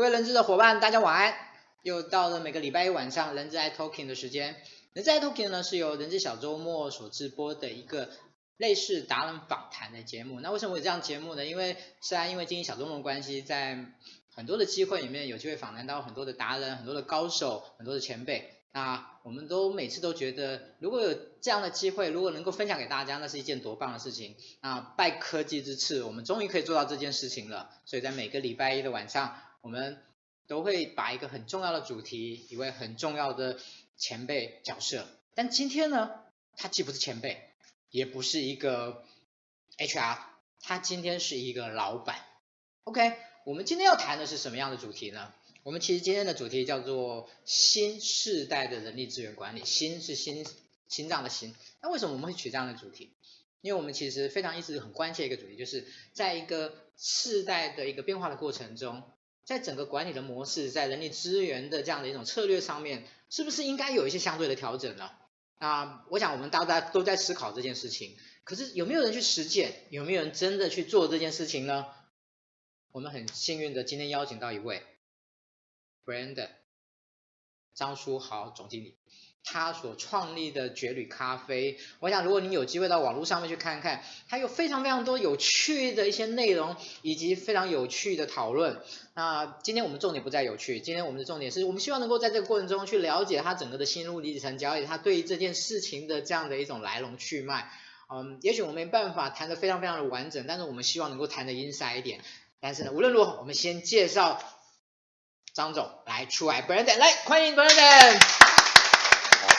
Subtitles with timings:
[0.00, 1.34] 各位人资的伙伴，大家晚安！
[1.82, 4.56] 又到了每个礼拜一晚上人资爱 Talking 的时间。
[4.94, 8.08] 人资爱 Talking 呢是由人资小周末所直播的一个
[8.56, 10.40] 类似达人访谈的节目。
[10.40, 11.44] 那为什么会有这样节目呢？
[11.44, 13.78] 因为虽然因为经营小周末的关系，在
[14.34, 18.56] 很多的机会里面有机会访谈到很多的达人、很多的高手、很多的前辈。
[18.72, 24.34] 那我们都每次都觉得，如果有这样的机会，如果能够分享给大家，那是一件多棒的事情。
[24.62, 27.68] 那拜科技之赐，我们终于可以做到这件事情了。
[27.84, 30.02] 所以在每个礼拜一的晚上，我们
[30.46, 33.58] 都会把一个很重要的主题，一位很重要的
[33.96, 35.06] 前辈角色。
[35.34, 36.10] 但今天呢，
[36.56, 37.50] 他既不是前辈，
[37.90, 39.04] 也不是一个
[39.78, 40.18] HR，
[40.60, 42.24] 他今天是一个老板。
[42.84, 45.32] OK，我们今天要谈的是什么样的主题呢？
[45.62, 49.64] 我们其实今天的主题叫做新世代的人力资源管理。
[49.64, 50.46] 心是心
[50.88, 51.54] 心脏的心。
[51.82, 53.12] 那为什么我们会取这样的主题？
[53.60, 59.02] 因为我们其实非常一直很关切一个主题，就是在一个世代的一个变化的过程中，
[59.50, 65.10] 在整个管理的模式，在人力资源的这样的一种策略上面，是不是应该有一些相对的调整呢？
[65.58, 68.16] 啊我想我们大家都在思考这件事情。
[68.44, 69.74] 可是有没有人去实践？
[69.90, 71.88] 有没有人真的去做这件事情呢？
[72.92, 74.84] 我们很幸运的今天邀请到一位。
[76.04, 76.48] ，Brand，
[77.74, 78.98] 张书豪总经理，
[79.42, 88.80] 他所创立的绝旅咖啡，我想如果你有机会到网络上面去看看，它有非常非常多有趣的一些内容，以及非常有趣的讨论。
[89.14, 97.70] 那今天我们重点不在有趣，今天我们的重点是我们希望能够在这个过程中去了解他整个的心路历程，了解他对于这件事情的这样的一种来龙去脉。
[98.12, 102.20] 嗯，也许我没办法谈得非常非常的完整，但是我们希望能够谈得 inside 一点。
[102.60, 104.40] 但是呢，无论如何，我们先介绍。
[105.52, 108.39] 张总来出来，Brandon 来欢迎 Brandon。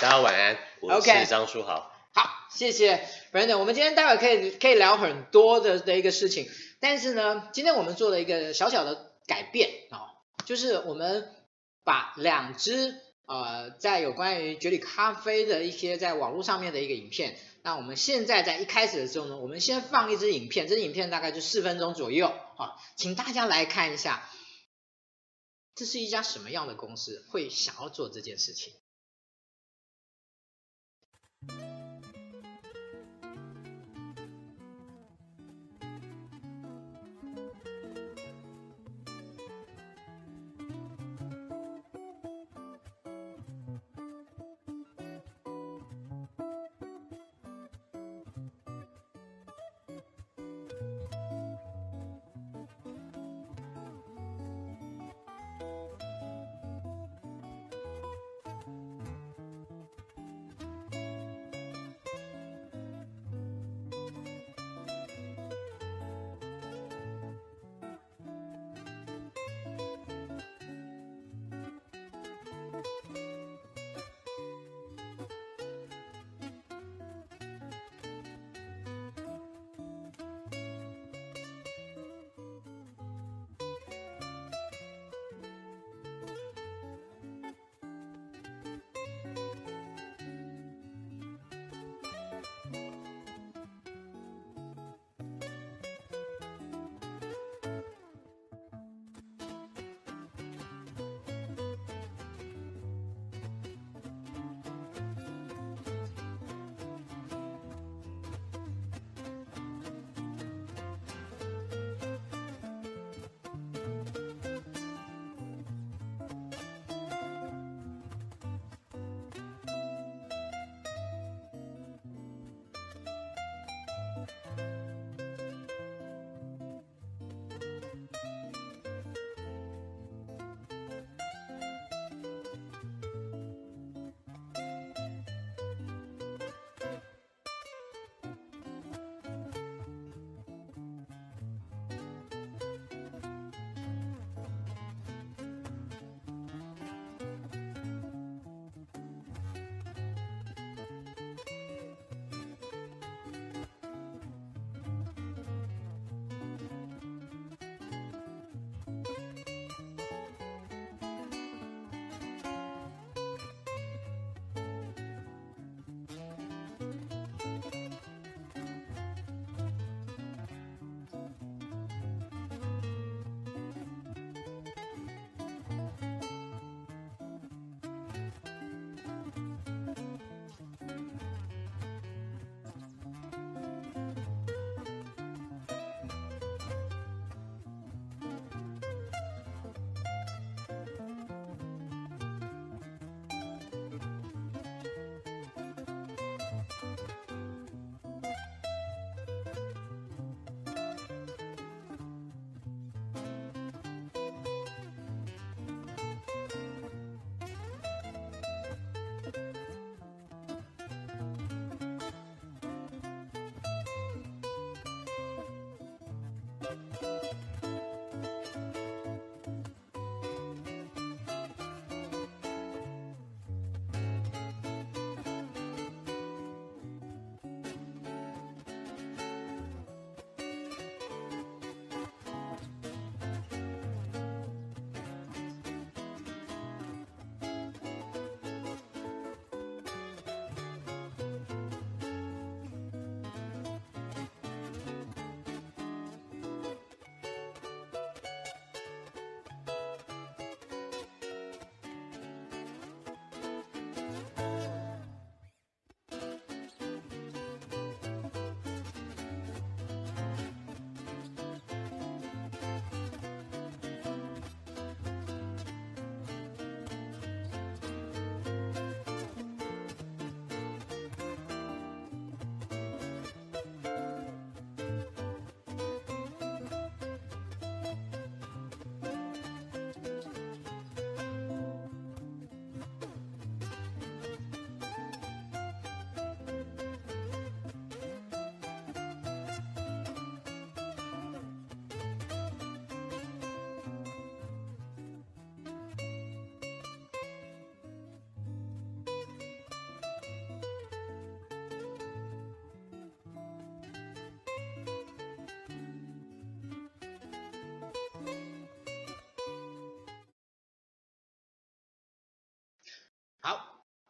[0.02, 1.94] 好，大家晚安，我是张书豪。
[2.12, 3.60] 好，谢谢 Brandon。
[3.60, 6.50] 我们今天待会可以可以聊很多的的一个事情，
[6.80, 10.10] 但是呢，今天我们做了一个小小的改变啊、哦，
[10.44, 11.30] 就是我们
[11.84, 12.96] 把两支
[13.28, 24.28] 呃在有关于绝里咖啡的一些在网络上面的一个影片，那我们现在在一开始的时候呢，我们先放一支影片，这支影片大概就四分钟左右，啊、哦，请大家来看一下。
[25.76, 28.74] 这是一家什么样的公司会想要做这件事情？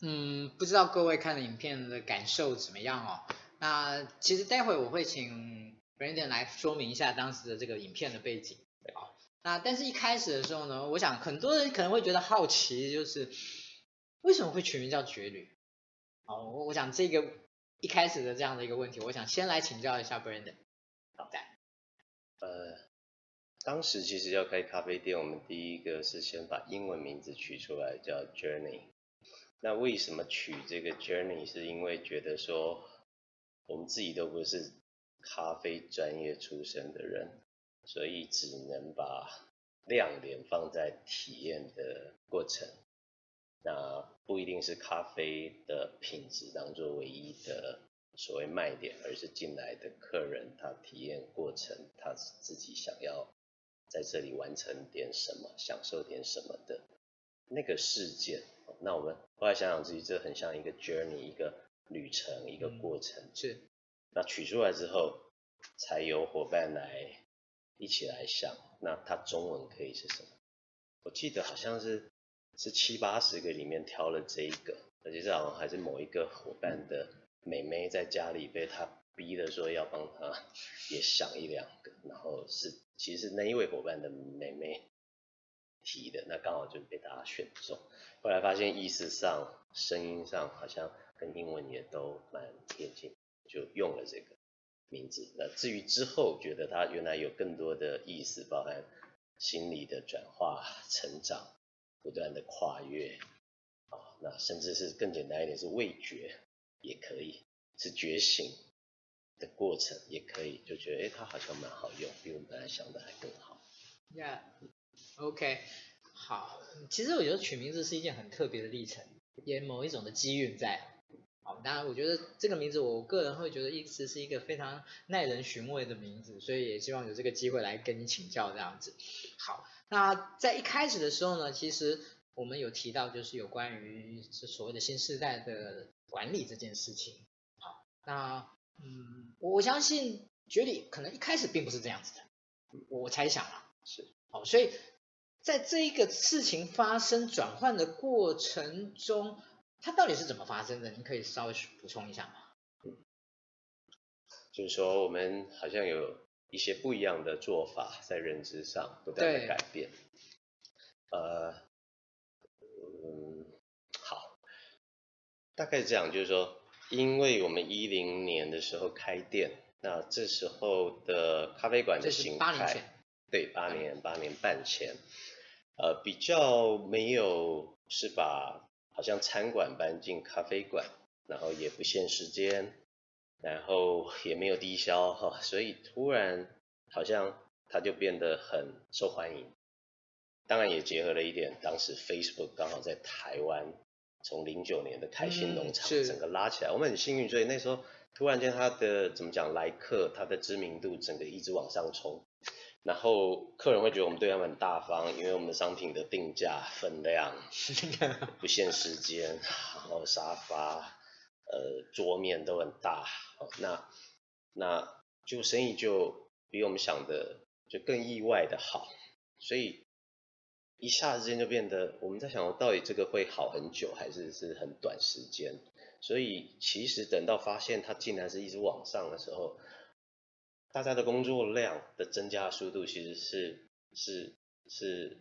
[0.02, 3.22] 嗯，不知道各位看了影片的感受怎么样哦？
[3.60, 8.58] 那其实待会我会请 Brandon 来说明一下当时的这个影片的背景。
[8.96, 13.32] 啊，那但是一开始的时候呢，我想很多人可能会觉得好奇，就是
[14.22, 15.56] 为什么会取名叫绝旅？
[16.26, 17.24] 好，我我想这个
[17.80, 20.56] 一开始的这样的一个问题，我想先来请教一下 Brandon。
[21.16, 21.38] 好的。
[22.40, 22.76] 呃，
[23.64, 28.82] 当时其实要开咖啡店，我们第一个是先把英文名字取出来，叫 Journey。
[29.64, 31.46] 那为什么取这个 Journey？
[31.46, 32.84] 是因为觉得说，
[33.68, 34.72] 我们自己都不是
[35.22, 37.44] 咖啡专业出身的人，
[37.86, 39.30] 所以只能把
[39.86, 42.68] 亮点放在体验的过程。
[43.64, 47.82] 那不一定是咖啡的品质当做唯一的
[48.16, 53.32] 所谓卖点，而是进来的客人他体验过程，他自己想要
[53.88, 56.82] 在这里完成点什么，享受点什么的
[57.48, 58.42] 那个事件。
[58.84, 61.54] 那我们后来想想自己，这很像一个 journey，一个
[61.88, 63.24] 旅程，一个过程。
[63.24, 63.62] 嗯、是。
[64.14, 65.22] 那取出来之后，
[65.78, 67.24] 才有伙伴来
[67.78, 70.30] 一起来想，那它中文可以是什么？
[71.04, 72.12] 我记得好像是
[72.58, 77.08] 是七八十个里面挑了这一个，而且这好像还是某一个伙伴的
[77.44, 78.86] 妹妹在家里被他
[79.16, 80.34] 逼的说要帮他
[80.90, 84.88] 也想一两个，然后是其实是那一位伙伴的妹妹。
[85.84, 87.78] 提的，那刚好就被大家选中，
[88.22, 93.16] 后来发现意思上、声音上好像跟英文也都蛮贴近，
[93.48, 94.36] 就用了这个
[94.90, 95.34] 名字。
[95.38, 98.84] 那至于之后觉得它原来有更多的意思，包含
[99.38, 101.48] 心理的转化、成长、
[102.02, 103.18] 不断的跨越，
[103.90, 106.40] 啊，那甚至是更简单一点是味觉
[106.82, 107.44] 也可以，
[107.78, 108.52] 是觉醒
[109.40, 113.60] 的过程也可以，就觉得诶它好像蛮好用，比我们本来想的还更好。
[114.14, 114.40] Yeah.
[115.22, 115.60] OK，
[116.14, 116.60] 好，
[116.90, 119.04] 其实我觉得取名字是一件很特别的历程，
[119.46, 120.82] 也某一种的机运在。
[121.44, 128.96] 好，当然我觉得这个名字，我个人会觉得一直是一个非常耐人寻味的名字，所以也希望有这个机会来跟你请教这样子。
[129.38, 132.02] 好，那在一开始的时候呢，其实
[132.34, 137.14] 我们有提到就是有关于这所谓的新时代的管理这件事情。
[137.60, 138.50] 好，那
[138.84, 144.72] 嗯，我相信绝旅可能一开始并不是这样子的，我猜想啊，是，好，所以。
[145.42, 149.42] 在这一个事情发生转换的过程中，
[149.80, 150.92] 它到底是怎么发生的？
[150.92, 152.34] 你可以稍微补充一下吗？
[152.84, 152.96] 嗯，
[154.54, 156.16] 就是说我们好像有
[156.52, 159.90] 一些不一样的做法，在认知上不断的改变。
[161.10, 161.54] 呃，
[162.62, 163.46] 嗯，
[164.00, 164.38] 好，
[165.56, 172.94] 大概这样，就是说，因为我们一零年的时候开店，那这时候的咖啡馆的形态，
[173.32, 174.96] 对，八年八年半前。
[175.78, 180.86] 呃，比较没有是把好像餐馆搬进咖啡馆，
[181.28, 182.74] 然后也不限时间，
[183.42, 186.48] 然后也没有低消哈，所以突然
[186.90, 187.38] 好像
[187.68, 189.52] 它就变得很受欢迎。
[190.48, 193.74] 当然也结合了一点，当时 Facebook 刚好在台湾，
[194.24, 202.26] 从零九年的开心农场整个拉起来，嗯、我们很幸运，所以那时候突然间它的怎么讲来客，它的知名度整个一直往上冲。
[202.84, 207.36] 然后客人会觉得我们对他们很大方，因为我们的商品的定价、分量、
[208.40, 210.78] 不限时间，然后沙发、
[211.46, 213.06] 呃桌面都很大，
[213.60, 213.88] 那
[214.54, 214.96] 那
[215.28, 218.88] 就生意就比我们想的就更意外的好，
[219.38, 219.86] 所以
[220.78, 225.60] 一下子间就变得我们在想，到底这个会好很久，还是是很短时间？
[226.02, 229.60] 所以其实等到发现它竟然是一直往上的时候。
[230.74, 234.34] 大家的工作量的增加速度其实是是
[234.70, 235.18] 是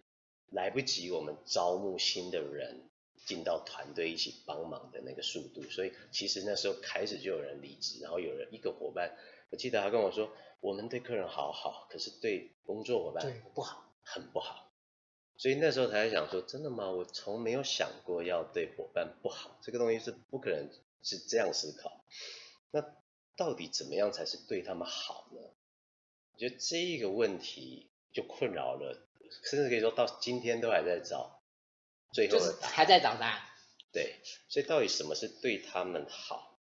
[0.51, 2.89] 来不及我们招募新的人
[3.27, 9.17] 进到团队一起帮忙的那个速度，所以其实那时候开始就有人离职，然后有人一个伙伴，
[9.51, 14.73] 我记得他跟我说，我们对客人好好，可是对工作伙伴不好，很不好，
[15.37, 16.91] 所以那时候才想说，真的吗？
[16.91, 20.71] 我从没有想过要对伙伴不好，这个东西是不可能
[21.03, 22.05] 是这样思考，
[22.71, 22.85] 那。
[23.41, 25.41] 到底怎么样才是对他们好呢？
[26.35, 29.09] 我觉得这个问题就困扰了，
[29.45, 31.41] 甚至可以说到今天都还在找
[32.13, 33.41] 最后的答案，还在找答案。
[33.93, 34.17] 对，
[34.51, 36.59] 所以到底什么是对他们好？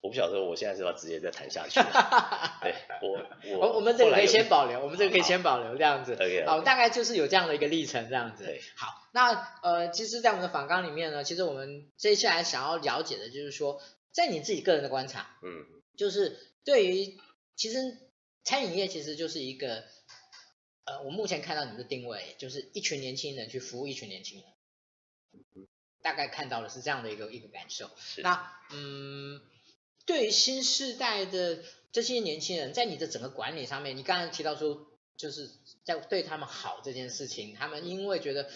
[0.00, 1.78] 我不晓得，我现在是要直接再谈下去。
[2.60, 6.16] 对，我我我们这个可以先保留，我们这个可以先保留这样子。
[6.16, 6.46] Okay, okay.
[6.46, 8.44] 好，大概就是有这样的一个历程这样子。
[8.44, 9.32] 对，好，那
[9.62, 15.64] 呃，其实，在我们的访纲里面呢，其实我们接下来想要了解的就是说，在你自己个人的观察，嗯。
[15.96, 17.18] 就是对于
[17.56, 17.98] 其实
[18.42, 19.84] 餐饮业其实就是一个
[20.84, 24.48] 呃，我目前看到你们的定位就是一群年轻人去服务一群年轻人。
[26.02, 27.90] 大概看到的是这样的一个一个感受。
[28.18, 29.40] 那嗯，
[30.04, 34.86] 对于新时代的这些年轻人，在你的整个管理上面，你刚才提到说，
[35.16, 35.50] 就是
[35.82, 38.50] 在对他们好这件事情，他们因为觉得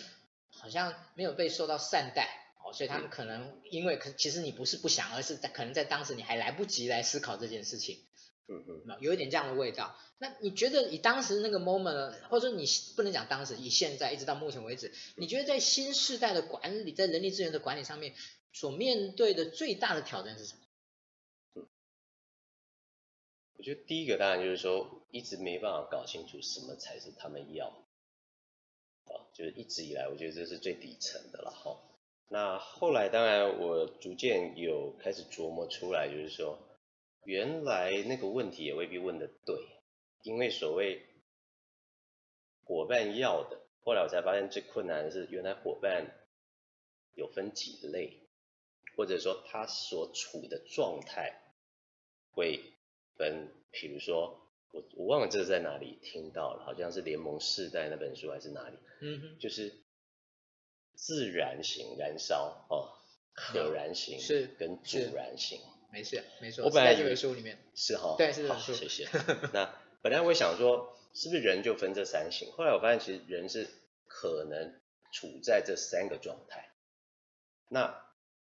[0.51, 2.48] 好像没有被受到善待。
[2.73, 8.07] 所以他们可能因为可其实你不是不想，而是在可能在当时你还来不及来思考这件事情，
[8.47, 9.99] 嗯嗯，有一点这样的味道。
[10.19, 12.65] 那你觉得以当时那个 moment，或者说你
[12.97, 18.15] 不能讲当时，以现在一直到目前为止，你觉得在新时代的管理，在人力资源的管理上面，
[18.53, 20.61] 所面对的最大的挑战是什么？
[21.55, 21.69] 嗯，
[23.59, 27.69] 我觉得第一个当然就是说，一直没办法搞清楚什么才是他们要，
[29.05, 31.81] 啊，就是一直以来，我觉得这是最底层的了哈。
[32.31, 36.59] 那后来当然我逐渐有开始琢磨出来，就是说，
[37.25, 39.57] 原来那个问题也未必问的对，
[40.25, 41.07] 因为所谓
[42.65, 46.07] 伙伴要的，后来我才发现最困难的是，原来伙伴
[47.15, 48.29] 有分几类，
[48.95, 51.41] 或者说他所处的状态
[52.33, 52.63] 会
[53.17, 59.88] 分，比如说我我忘了这是在哪里听到了，好像是联盟世代那本书还是哪里，嗯哼，就是。
[60.99, 62.91] 自然型燃烧哦，
[63.33, 65.61] 可燃型是跟主燃型，
[65.93, 66.65] 没事没错。
[66.65, 69.09] 我本来在这本书里面是哈，对是好，谢谢。
[69.55, 72.51] 那本来我想说，是不是人就分这三型？
[72.51, 73.69] 后来我发现，其实人是
[74.09, 74.75] 可能
[75.13, 76.69] 处在这三个状态。
[77.69, 78.05] 那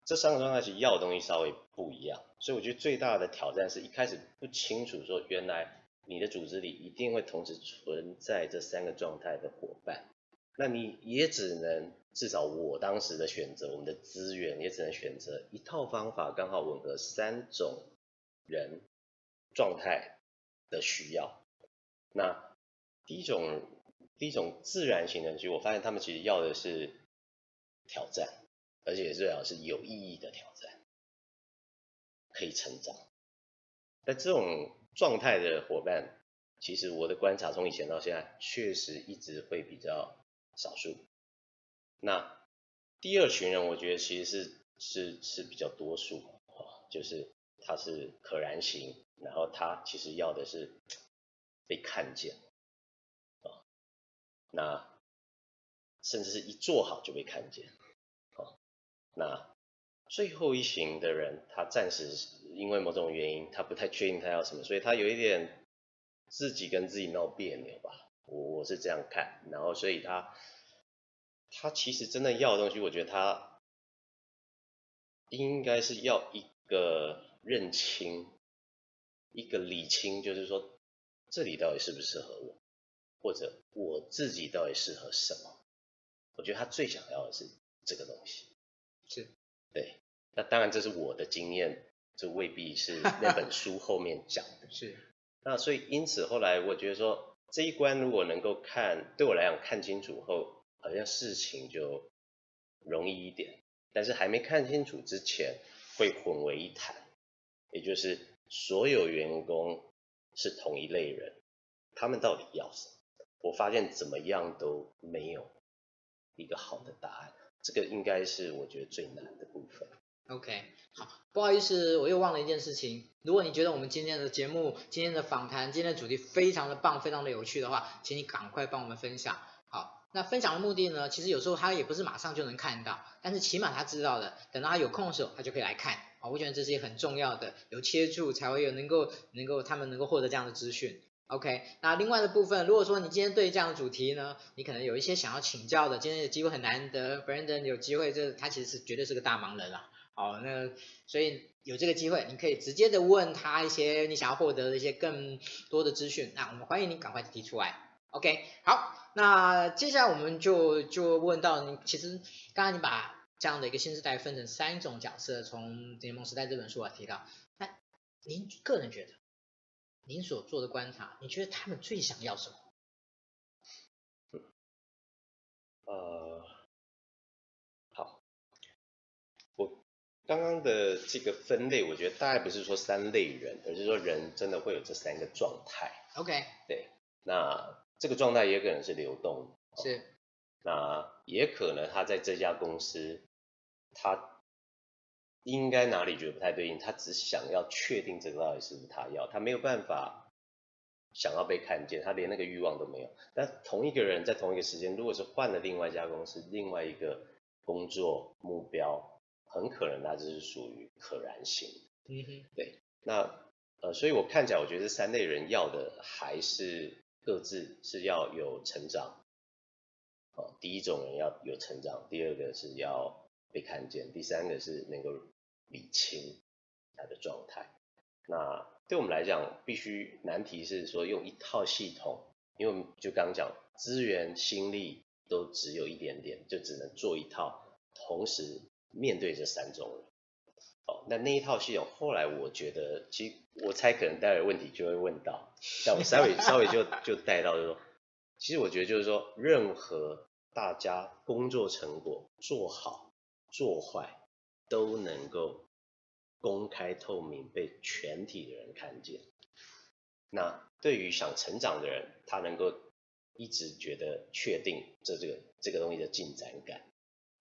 [0.05, 10.05] 这三个状态其实要的东西稍微不一样，所以我觉得最大的挑战是一开始不清楚说，原来你的组织里一定会同时存在这三个状态的伙伴。
[10.59, 17.85] 那你也只能，至少我当时的选择，我们的资源也只能选择一套方法，刚好吻合三种
[18.47, 18.81] 人
[19.55, 20.19] 状态
[20.71, 21.45] 的需要。
[22.13, 22.57] 那
[23.05, 23.63] 第一种，
[24.17, 26.95] 第一种自然型的，其实我发现他们其实要的是
[27.87, 28.29] 挑战，
[28.85, 30.81] 而且最好是有意义的挑战，
[32.31, 32.95] 可以成长。
[34.07, 36.21] 那这种状态的伙伴，
[36.61, 40.21] 其实我的观察从以前到现在，确实一直会比较。
[40.57, 40.97] 少数，
[42.01, 42.39] 那
[43.01, 50.81] 第二群人，我觉得其实是是是比较多数，啊就是他是可燃型，然后他其实要的是
[51.67, 52.35] 被看见，
[53.43, 53.65] 啊，
[54.51, 54.91] 那
[56.03, 57.67] 甚至是一做好就被看见，
[58.35, 58.57] 啊，
[59.15, 59.55] 那
[60.09, 62.11] 最后一型的人，他暂时
[62.55, 65.67] 因为某种原因，他不太确定他要什么，所以他有一点
[66.29, 68.11] 自己跟自己闹别扭吧。
[68.27, 70.35] 我我是这样看，然后所以他
[71.61, 73.61] 他其实真的要的东西，我觉得他
[75.31, 78.29] 应该是要一个认清，
[79.33, 80.79] 一个理清，就是说
[81.31, 82.59] 这里到底适不适合我，
[83.21, 85.61] 或者我自己到底适合什么？
[86.37, 87.49] 我觉得他最想要的是
[87.85, 88.47] 这个东西。
[89.07, 89.29] 是，
[89.73, 90.01] 对。
[90.33, 91.87] 那当然这是我的经验，
[92.17, 94.69] 这未必是那本书 后面讲的。
[94.71, 94.97] 是。
[95.43, 97.31] 那所以因此后来我觉得说。
[97.53, 102.11] 这一关如果能够看，对我来讲看清楚后，好像事情就
[102.85, 103.59] 容易一点。
[103.95, 105.59] 但是还没看清楚之前，
[105.97, 106.95] 会混为一谈。
[107.71, 109.83] 也就是所有员工
[110.35, 111.33] 是同一类人，
[111.95, 113.27] 他们到底要什么？
[113.41, 115.51] 我发现怎么样都没有
[116.37, 117.33] 一个好的答案。
[117.63, 119.89] 这个应该是我觉得最难的部分。
[120.29, 123.11] OK，好，不好意思，我又忘了一件事情。
[123.23, 129.41] 如果你觉得我们今天的节目、今天的访谈、今天的主题非常的棒、非常的有趣的话，请你赶快帮我们分享。
[130.15, 135.99] 那分享的目的呢，其实有时候他也不是马上就能看到，但是起码他知道的，等到他有空的时候，他就可以来看。
[136.21, 141.01] 好，我觉得这是一个很重要的，有切触才会有能够能够他们能够获得这样的资讯。
[141.27, 149.91] OK，那另外的部分，如果说你今天对这样的主题呢，你可能有一些想要请教的，今天的机会很难得，Brandon 有机会，这他其实是绝对是个大忙人啦。
[150.15, 150.71] 好，那
[151.09, 156.31] 所以有这个机会，你可以直接的问他一些你想要获得的一些更多的资讯。
[156.37, 157.84] 那我们欢迎你赶快提出来。
[158.15, 162.21] OK，好，那接下来我们就就问到你，其实
[162.55, 167.69] 刚刚你把这样的一个新时代分成三种角色，从《联盟时代》这本书啊提到，那
[168.23, 169.13] 您个人觉得，
[170.05, 172.57] 您所做的观察，你觉得他们最想要什么？
[175.87, 176.41] 呃，
[177.95, 178.23] 好，
[179.57, 179.85] 我
[180.25, 185.93] 刚刚的这个分类，我觉得大概不是说三类人，而是说人真的会有这三个状态。
[186.15, 186.89] OK，对，
[187.25, 190.03] 那这个状态也可能是流动，是，
[190.63, 193.27] 那也可能他在这家公司，
[193.95, 194.43] 他
[195.43, 200.31] 应该哪里觉得不太对劲，他只想要确定这个到底是不是他要，他没有办法
[201.15, 203.09] 想要被看见，他连那个欲望都没有。
[203.33, 207.27] 但同一个人在同一个时间，如果是换了另外一家公司，另外一个
[207.65, 211.71] 工作目标，很可能他就是属于可燃性。
[212.07, 213.35] 嗯哼，对，那
[213.81, 219.25] 呃，所以我看起来，我觉得这三类人要的还是各自是要有成长。
[220.35, 225.11] 哦，第一种人要有成长，第二个是要被看见，第三个是能够
[225.69, 226.43] 理清
[226.97, 227.71] 他的状态。
[228.27, 232.25] 那对我们来讲，必须难题是说用一套系统，
[232.59, 238.61] 因为就刚讲资源心力都只有一点点，就只能做一套，同时
[238.91, 240.05] 面对这三种人。
[240.87, 245.55] 哦，那那一套系统，后来我觉得，其实我猜可能待会问题就会问到，
[245.87, 247.79] 但我稍微稍微就就带到就是说，
[248.37, 253.15] 其实我觉得就是说，任何大家工作成果做好
[253.51, 254.21] 做坏，
[254.69, 255.71] 都能够
[256.41, 259.23] 公开透明，被全体的人看见。
[260.29, 262.75] 那对于想成长的人，他能够
[263.33, 266.83] 一直觉得确定这这个这个东西的进展感，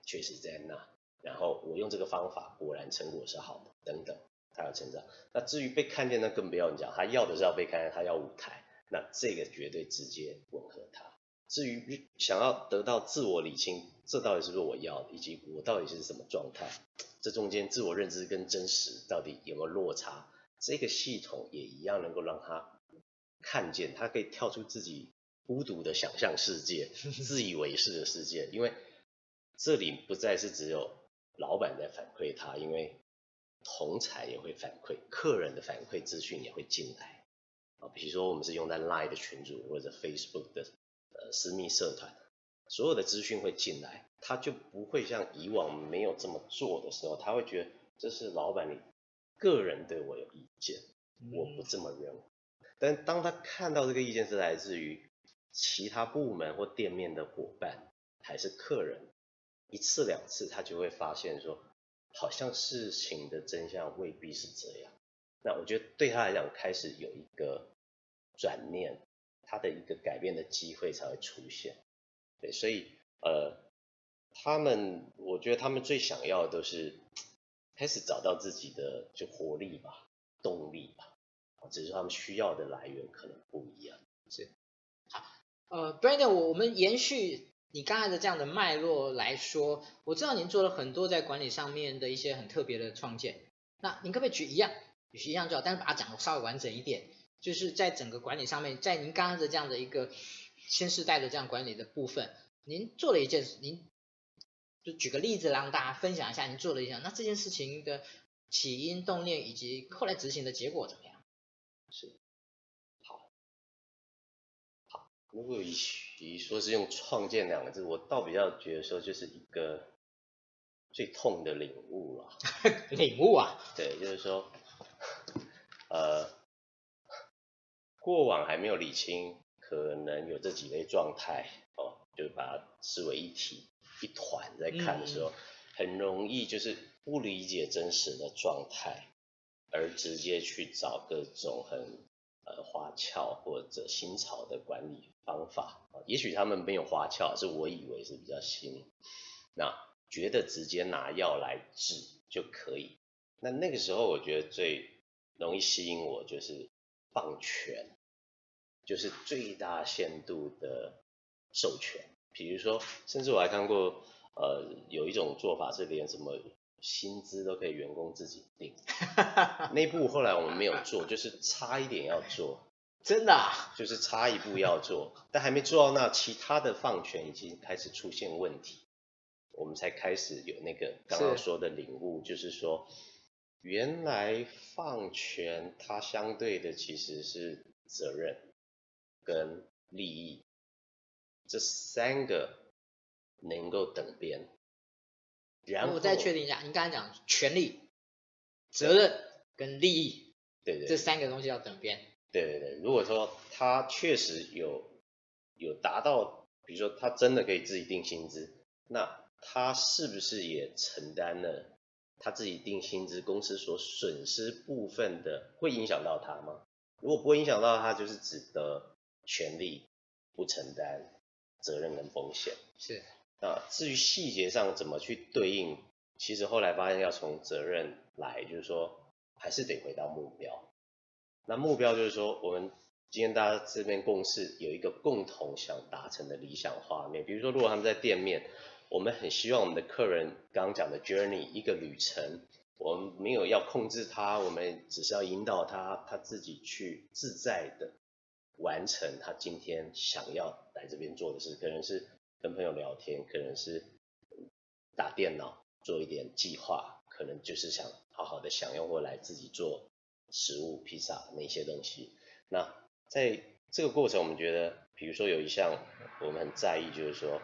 [0.06, 0.93] 确实在那。
[1.24, 4.18] 然后我用这个方法，果然成果是好的，等等，
[4.54, 5.02] 他要成长。
[5.34, 11.06] 那至于被看见，那更不要你讲，他要的是要被看见，他要舞台，那这个绝对直接吻合他。
[11.48, 16.70] 至于想要得到自我理清，这到底是不是我要的，以及我到底是什么状态，
[17.22, 20.28] 这中间自我认知跟真实到底有没有落差，
[20.60, 22.82] 这个系统也一样能够让他
[23.42, 25.14] 看见，他可以跳出自己
[25.46, 26.90] 孤独的想象世界，
[27.24, 28.74] 自以为是的世界，因为
[29.56, 31.02] 这里不再是只有。
[31.38, 33.02] 老板在反馈他，因为
[33.64, 37.26] 同才也会反馈，客人的反馈资讯也会进来
[37.80, 37.88] 啊。
[37.90, 40.62] 比如说我们是用在 Line 的群组或者 Facebook 的
[41.14, 42.14] 呃私密社团，
[42.68, 48.80] 所有的资讯会进来，他就不会像以往没有这么做的时候，他会觉得这是老板你
[49.38, 50.82] 个人对我有意见，
[51.34, 52.22] 我不这么认为。
[52.80, 55.10] 但当他看到这个意见是来自于
[55.52, 59.13] 其他部门或店面的伙伴还是客人。
[59.74, 61.58] 一次两次，他就会发现说，
[62.14, 64.92] 好像事情的真相未必是这样。
[65.42, 67.72] 那我觉得对他来讲，开始有一个
[68.38, 69.02] 转念，
[69.42, 71.76] 他的一个改变的机会才会出现。
[72.40, 73.58] 对，所以呃，
[74.30, 77.00] 他们，我觉得他们最想要的都是
[77.76, 80.08] 开始找到自己的就活力吧，
[80.44, 81.18] 动力吧。
[81.72, 83.98] 只是他们需要的来源可能不一样。
[84.30, 84.52] 是，
[85.10, 85.26] 好，
[85.70, 87.48] 呃，Brandon，我我们延续。
[87.76, 93.52] 你刚才的这样的脉络来说，我知道您做了很多在管理上面的一些很特别的创建。
[93.80, 94.72] 那您可不可以举一样，
[95.12, 97.10] 举一样就好，但是把它讲的稍微完整一点，
[97.42, 100.12] 就是在整个管理上面，在您刚才的这样的一个
[100.56, 102.32] 新世代的这样管理的部分，
[102.64, 103.90] 您做了一件事，您
[104.84, 108.04] 就举个例子让大家分享一下您做了一下，那这件事情的
[108.52, 111.24] 起因、动念以及后来执行的结果怎么样？
[111.90, 112.20] 是。
[113.02, 113.32] 好，
[114.90, 115.74] 好如果与
[116.24, 119.88] 其说是用创建两个字，我倒比较觉得说就是一个
[120.92, 122.30] 最痛的领悟了。
[122.92, 123.60] 领悟啊？
[123.76, 124.52] 对，就是说，
[125.90, 126.30] 呃，
[128.00, 133.70] 过往还没有理清，可能有这几类状态哦，就把它视为一体
[134.02, 135.34] 一团在看的时候，嗯、
[135.76, 139.10] 很容易就是不理解真实的状态，
[139.72, 142.08] 而直接去找各种很。
[142.46, 148.86] 呃，花俏或者新潮的管理方法，也许他们没有花俏，是我以为是比较新。
[149.56, 149.74] 那
[150.10, 151.96] 觉得直接拿药来治
[152.30, 153.00] 就可以。
[153.40, 154.90] 那那个时候，我觉得最
[155.38, 156.70] 容易吸引我就是
[157.12, 157.96] 放权，
[158.86, 161.02] 就是最大限度的
[161.52, 162.04] 授权。
[162.32, 164.04] 比如说，甚至我还看过，
[164.36, 166.38] 呃，有一种做法是连什么。
[166.84, 168.76] 薪资都可以员工自己定，
[169.72, 172.60] 那步后来我们没有做，就是差一点要做，
[173.06, 178.84] 真的啊，就是差一步要做，但还没做到那，其他的放权已经开始出现问题，
[179.54, 182.36] 我们才开始有那个刚刚说的领悟，是。
[182.36, 182.86] 就是说，
[183.62, 188.36] 原来放权它相对的其实是责任
[189.24, 190.44] 跟利益，
[191.48, 192.60] 这三个
[193.40, 194.50] 能够等边。
[195.66, 197.80] 然后我再确定一下，你刚才讲权利、
[198.70, 199.14] 责任
[199.56, 202.00] 跟利益，对对，这三个东西要等边。
[202.32, 204.90] 对对对，如果说他确实有
[205.56, 208.54] 有达到，比如说他真的可以自己定薪资，
[208.88, 211.78] 那他是不是也承担了
[212.20, 216.66] 他自己定薪资公司所损失部分的，会影响到他吗？
[217.00, 218.96] 如果不会影响到他，就是指的
[219.26, 219.88] 权利
[220.34, 221.14] 不承担
[221.62, 222.54] 责任跟风险。
[222.80, 223.04] 是。
[223.44, 225.78] 啊，至于细节上怎么去对应，
[226.18, 229.02] 其实后来发现要从责任来，就是说
[229.36, 230.64] 还是得回到目标。
[231.46, 232.72] 那目标就是说，我们
[233.12, 237.26] 今天大家这边共识有一个共同想达成的理想画面。
[237.26, 238.50] 比如说，如果他们在店面，
[238.88, 242.40] 我们很希望我们的客人刚刚讲的 journey 一个旅程，
[242.78, 247.92] 我们没有要控制他，我们只是要引导他，他自己去自在的
[248.58, 252.08] 完成他今天想要来这边做的事，可能是
[252.44, 253.86] 跟朋友聊天，可能是
[254.98, 259.90] 打电脑做一点计划，可能就是想好好的享用或来自己做
[260.30, 262.18] 食物、披萨那些东西。
[262.50, 262.76] 那
[263.08, 265.80] 在这个过程，我们觉得，比如说有一项
[266.20, 267.42] 我们很在意，就是说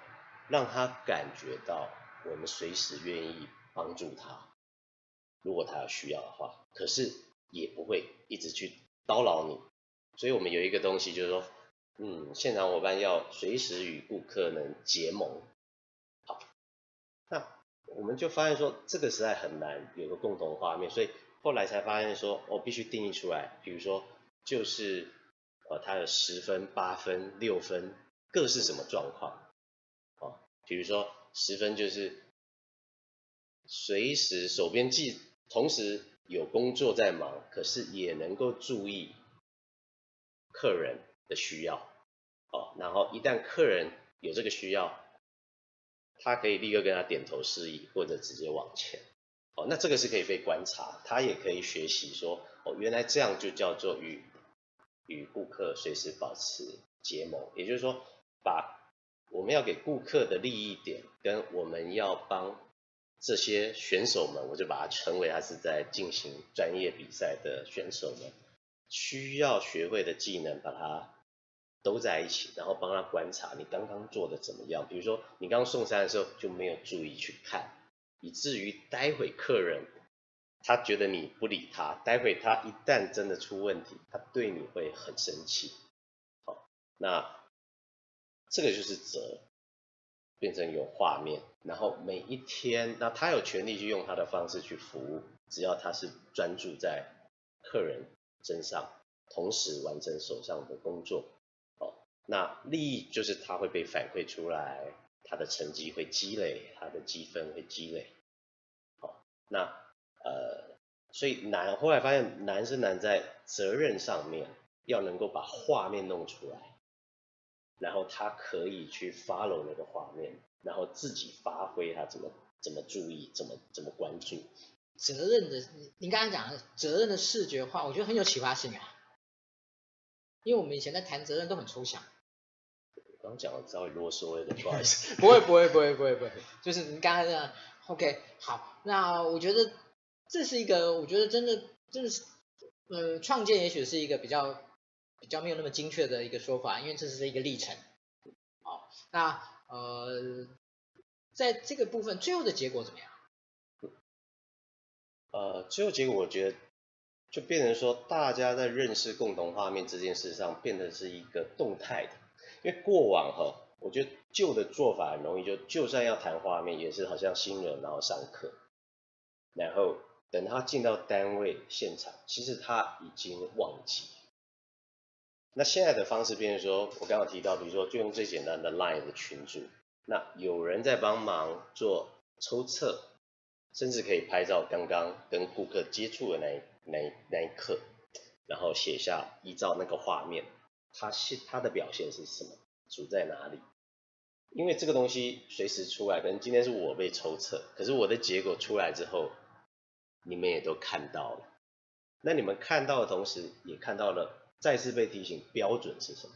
[0.49, 1.89] 让他感觉到
[2.29, 4.53] 我们随时愿意帮助他，
[5.41, 7.09] 如果他有需要的话，可是
[7.51, 8.73] 也不会一直去
[9.07, 9.57] 叨扰你。
[10.17, 11.45] 所以我们有一个东西，就是说，
[12.01, 15.41] 嗯，现场伙伴要随时与顾客能结盟。
[16.25, 16.39] 好，
[17.29, 17.45] 那
[17.85, 21.09] 我们就发现说，这个时代很难有个共同画面，所以
[21.41, 24.03] 后来才发现说，我必须定义出来，比如说
[24.43, 25.13] 就是。
[25.71, 27.93] 呃，它的十分、八分、六分，
[28.31, 29.39] 各是什么状况？
[30.17, 32.23] 哦，比如说十分就是
[33.67, 39.13] 随时手边既同时有工作在忙，可是也能够注意
[40.51, 40.97] 客人
[41.29, 41.77] 的需要，
[42.51, 43.89] 哦，然后一旦客人
[44.19, 44.99] 有这个需要，
[46.19, 48.99] 他可以立刻跟他点头示意，或者直接往前，
[49.55, 54.25] 哦，那这个是可以被观察，他也可以学习说，哦，原来这样就叫做与。
[55.11, 56.63] 与顾客随时保持
[57.01, 58.05] 结盟，也就是说，
[58.43, 58.79] 把
[59.31, 62.61] 我们要给顾客的利益点跟我们要帮
[63.19, 68.31] 这些选手们，我就把它称为他是在进行专业比赛的选手们
[68.87, 71.11] 需要学会的技能，把它
[71.83, 74.85] 都在一起，然后帮他观察你刚刚做的怎么样。
[74.89, 77.71] 比如说，你刚送餐的时候就没有注意去看，
[78.19, 79.85] 以至于待会客人。
[80.61, 85.71] 他觉得你不理他，待会他一旦真的出问题，他对你会很生气。
[86.43, 87.33] 好，那
[88.49, 89.39] 这个就是责，
[90.37, 97.05] 变成有画面，然后每一天，那他有权利去用他的方式去服务，只要他是专注在
[97.63, 98.03] 客人
[98.43, 98.91] 身上，
[99.29, 101.23] 同时完成手上的工作。
[102.29, 108.07] 那利益就是他会被反馈出来，他的成绩会积累，他的积分会积累。
[108.99, 109.75] 好，那。
[110.21, 110.75] 呃，
[111.13, 114.49] 所以难，后来发现难是难在责任上面，
[114.83, 116.59] 要能够把画面弄出来，
[117.77, 124.43] 然后他可以去 follow 那个画面，然后自己发挥他怎么怎么注意，怎么怎么关注。
[124.97, 125.65] 责任的，
[125.99, 128.81] 您刚刚讲的责任的视觉化，我觉得很有启发性啊。
[130.43, 132.03] 因为我们以前在谈责任都很抽象。
[133.29, 135.15] 刚刚讲的稍微啰嗦一点，不好意思。
[135.21, 136.31] 不会不会不会不会不会，
[136.63, 137.51] 就是你刚才这样。
[137.87, 139.71] OK，好，那我觉得。
[140.31, 142.21] 这是一个，我觉得真的，真的是，
[142.89, 144.61] 呃，创建也许是一个比较
[145.19, 147.75] 比较没有那么精确的一个说法，因为这是一个历程。
[148.61, 150.47] 好，那呃，
[151.33, 153.09] 在这个部分最后的结果怎么样？
[155.31, 156.57] 呃，最后结果我觉得
[157.31, 162.11] 就变成说，大家在认识共同画面这件事上，变得是一个动态的，
[162.63, 168.51] 因为过往哈，我觉得旧的做法很容易，就就算要谈画面，也是好像新人然后上课，
[169.53, 169.97] 然后。
[170.31, 174.03] 等他进到单位现场，其实他已经忘记。
[175.55, 179.63] 那现在的方式变成说，我刚刚提到，比如说就用最简单的 Line 的群组，
[180.05, 183.05] 那有人在帮忙做抽测，
[183.73, 187.79] 甚至可以拍照刚刚跟顾客接触的那那那一刻，
[188.45, 190.45] 然后写下依照那个画面，
[190.99, 192.51] 他现他的表现是什么，
[192.89, 193.59] 处在哪里？
[194.51, 199.31] 因为这个东西随时出来，可能今天是我被抽测，可是我的结果出来之后。
[200.25, 201.47] 你们也都看到了，
[202.21, 206.33] 那你们看到的同时，也看到了再次被提醒标准是什么，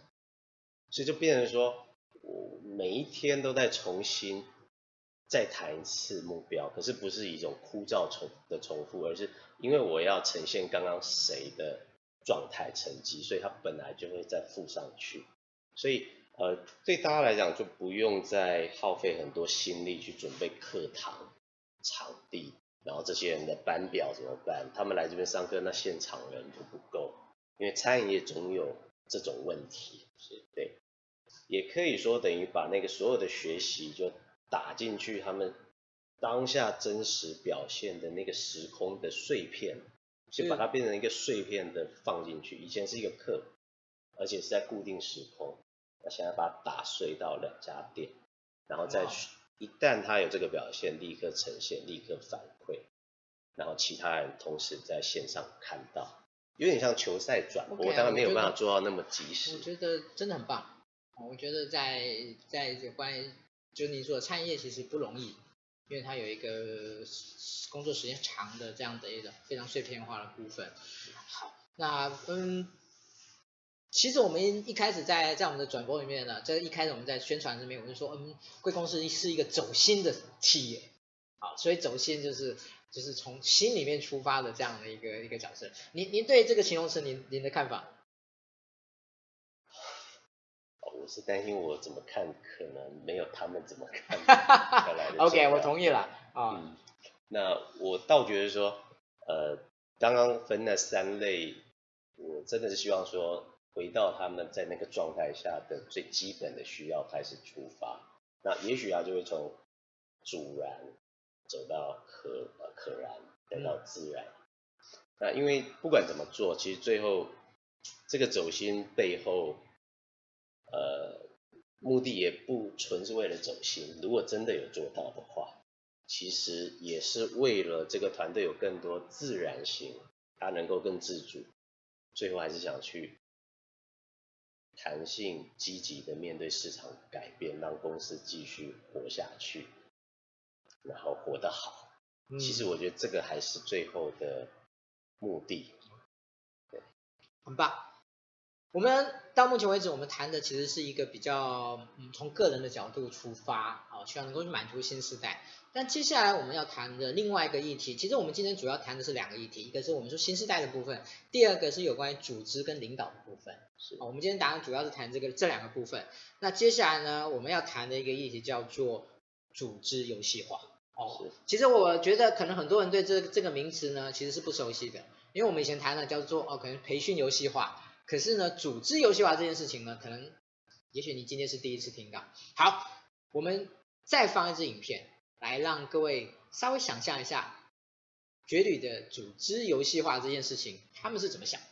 [0.89, 1.85] 所以就变成说，
[2.21, 4.45] 我每一天都在重新
[5.27, 11.81] 再谈一次目标，可是不是一种枯燥重的重复，而是因为我要呈现刚刚谁的
[12.25, 15.25] 状态成绩，所以它本来就会再附上去，
[15.75, 16.07] 所以
[16.37, 21.33] 呃，对大家来讲就不用再耗费很多心力去准备课堂
[21.83, 22.53] 场地。
[22.85, 24.69] 然后这些人的班表怎么办？
[24.75, 27.13] 他们来这边上课，那现场人就不够，
[27.57, 28.75] 因为餐饮业总有
[29.07, 30.79] 这种问题，是对。
[31.47, 34.11] 也可以说等于把那个所有的学习就
[34.49, 35.53] 打进去，他们
[36.19, 39.77] 当下真实表现的那个时空的碎片，
[40.33, 42.57] 就把它变成一个碎片的放进去。
[42.57, 43.43] 以前是一个课，
[44.17, 45.59] 而且是在固定时空，
[46.03, 48.09] 那现在把它打碎到两家店，
[48.67, 49.29] 然后再去。
[49.59, 52.79] 一旦他有这个表现，立刻呈现，立刻反馈，
[53.55, 56.25] 然后其他人同时在线上看到，
[56.57, 59.55] 有点像球赛转播，当然没有办法做到那么及时。
[59.55, 60.83] 我觉得真的很棒，
[61.29, 62.01] 我觉得在
[62.49, 63.31] 在这关于
[63.73, 65.35] 就你说的餐饮业其实不容易，
[65.87, 67.05] 因为它有一个
[67.69, 70.71] 工作时间长的这样的一个非常碎片化的部分。
[71.27, 72.67] 好，那嗯。
[73.95, 80.81] 其实我们一开始在在我们的转播里面呢，这一开始我们在宣传这边，我们就说，嗯，贵公司是一个走心的企业，
[81.37, 82.57] 好，所以走心就是
[82.91, 85.71] 就是从心里面出发的这样的一个一个角色。
[85.91, 87.87] 您您对这个形容词，您您的看法？
[91.03, 94.17] 我是担心我怎么看，可能没有他们怎么看。
[95.19, 96.55] OK，我同意了啊。
[96.55, 96.77] 嗯，
[97.27, 98.77] 那我倒觉得说，
[99.27, 99.59] 呃，
[99.99, 101.55] 刚刚分那三类，
[102.15, 103.49] 我真的是希望说。
[103.75, 107.99] 回到他们在那个状态下的最基本的需要开始出发，
[108.43, 109.51] 那也许啊就会从
[110.23, 110.79] 阻燃
[111.49, 113.11] 走到可呃可燃，
[113.49, 114.27] 再到自然。
[115.19, 117.29] 那因为不管怎么做，其实最后
[118.07, 119.55] 这个走心背后，
[120.73, 121.29] 呃，
[121.77, 123.99] 目的也不纯是为了走心。
[124.01, 125.61] 如果真的有做到的话，
[126.07, 129.93] 其实也是为了这个团队有更多自然性，
[130.37, 131.45] 他能够更自主。
[132.15, 133.19] 最后还是想去。
[134.75, 139.67] 弹性积极的面对市场改变，让公司继续活下去，
[140.81, 141.91] 然后活得好。
[142.29, 142.39] 嗯。
[142.39, 144.47] 其实我觉得这个还是最后的
[145.19, 145.71] 目的。
[146.71, 146.81] 对，
[147.43, 147.92] 很棒。
[148.73, 149.05] 我们
[149.35, 155.43] 到目前为止，我们谈的其实是一个比较，嗯，从个人的角度出发，好，希望能够去满足新时代。
[155.73, 163.55] 但接下来我们要谈的另外一个议题，其实我们今天主要谈的是两个议题，一个是我们说新时代的部分，第二个是有关于组织跟领导的部分。
[163.77, 166.07] 是，我们今天答案主要是谈这个这两个部分。
[166.39, 169.05] 那接下来呢，我们要谈的一个议题叫做
[169.53, 170.59] 组织游戏化。
[170.95, 174.99] 哦，其实我觉得可能很多人对这这个名词呢，其实是不熟悉的，
[175.33, 177.79] 因为我们以前谈的叫做哦，可能培训游戏化。
[178.13, 180.31] 可是呢，组织游戏化这件事情呢，可能，
[180.91, 182.23] 也许你今天是第一次听到。
[182.55, 182.87] 好，
[183.31, 183.67] 我们
[184.03, 187.59] 再放一支影片，来让各位稍微想象一下，
[188.45, 191.67] 绝旅的组织游戏化这件事情，他们是怎么想的。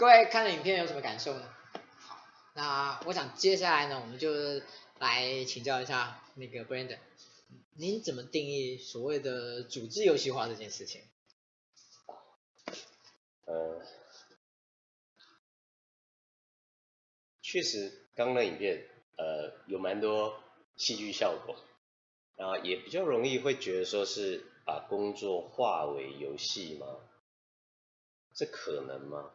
[0.00, 1.42] 各位看了影片有什么感受呢？
[1.98, 4.32] 好，那我想接下来呢，我们就
[4.98, 6.96] 来请教一下那个 Brandon，
[7.74, 11.02] 您怎么定义所谓的组织游戏化这件事情？
[13.44, 13.82] 呃，
[17.42, 18.88] 确实，刚刚的影片
[19.18, 20.42] 呃有蛮多
[20.76, 21.54] 戏剧效果，
[22.36, 26.86] 然后也比较容易会觉得说是把工作化为游戏吗？
[28.32, 29.32] 这可能吗？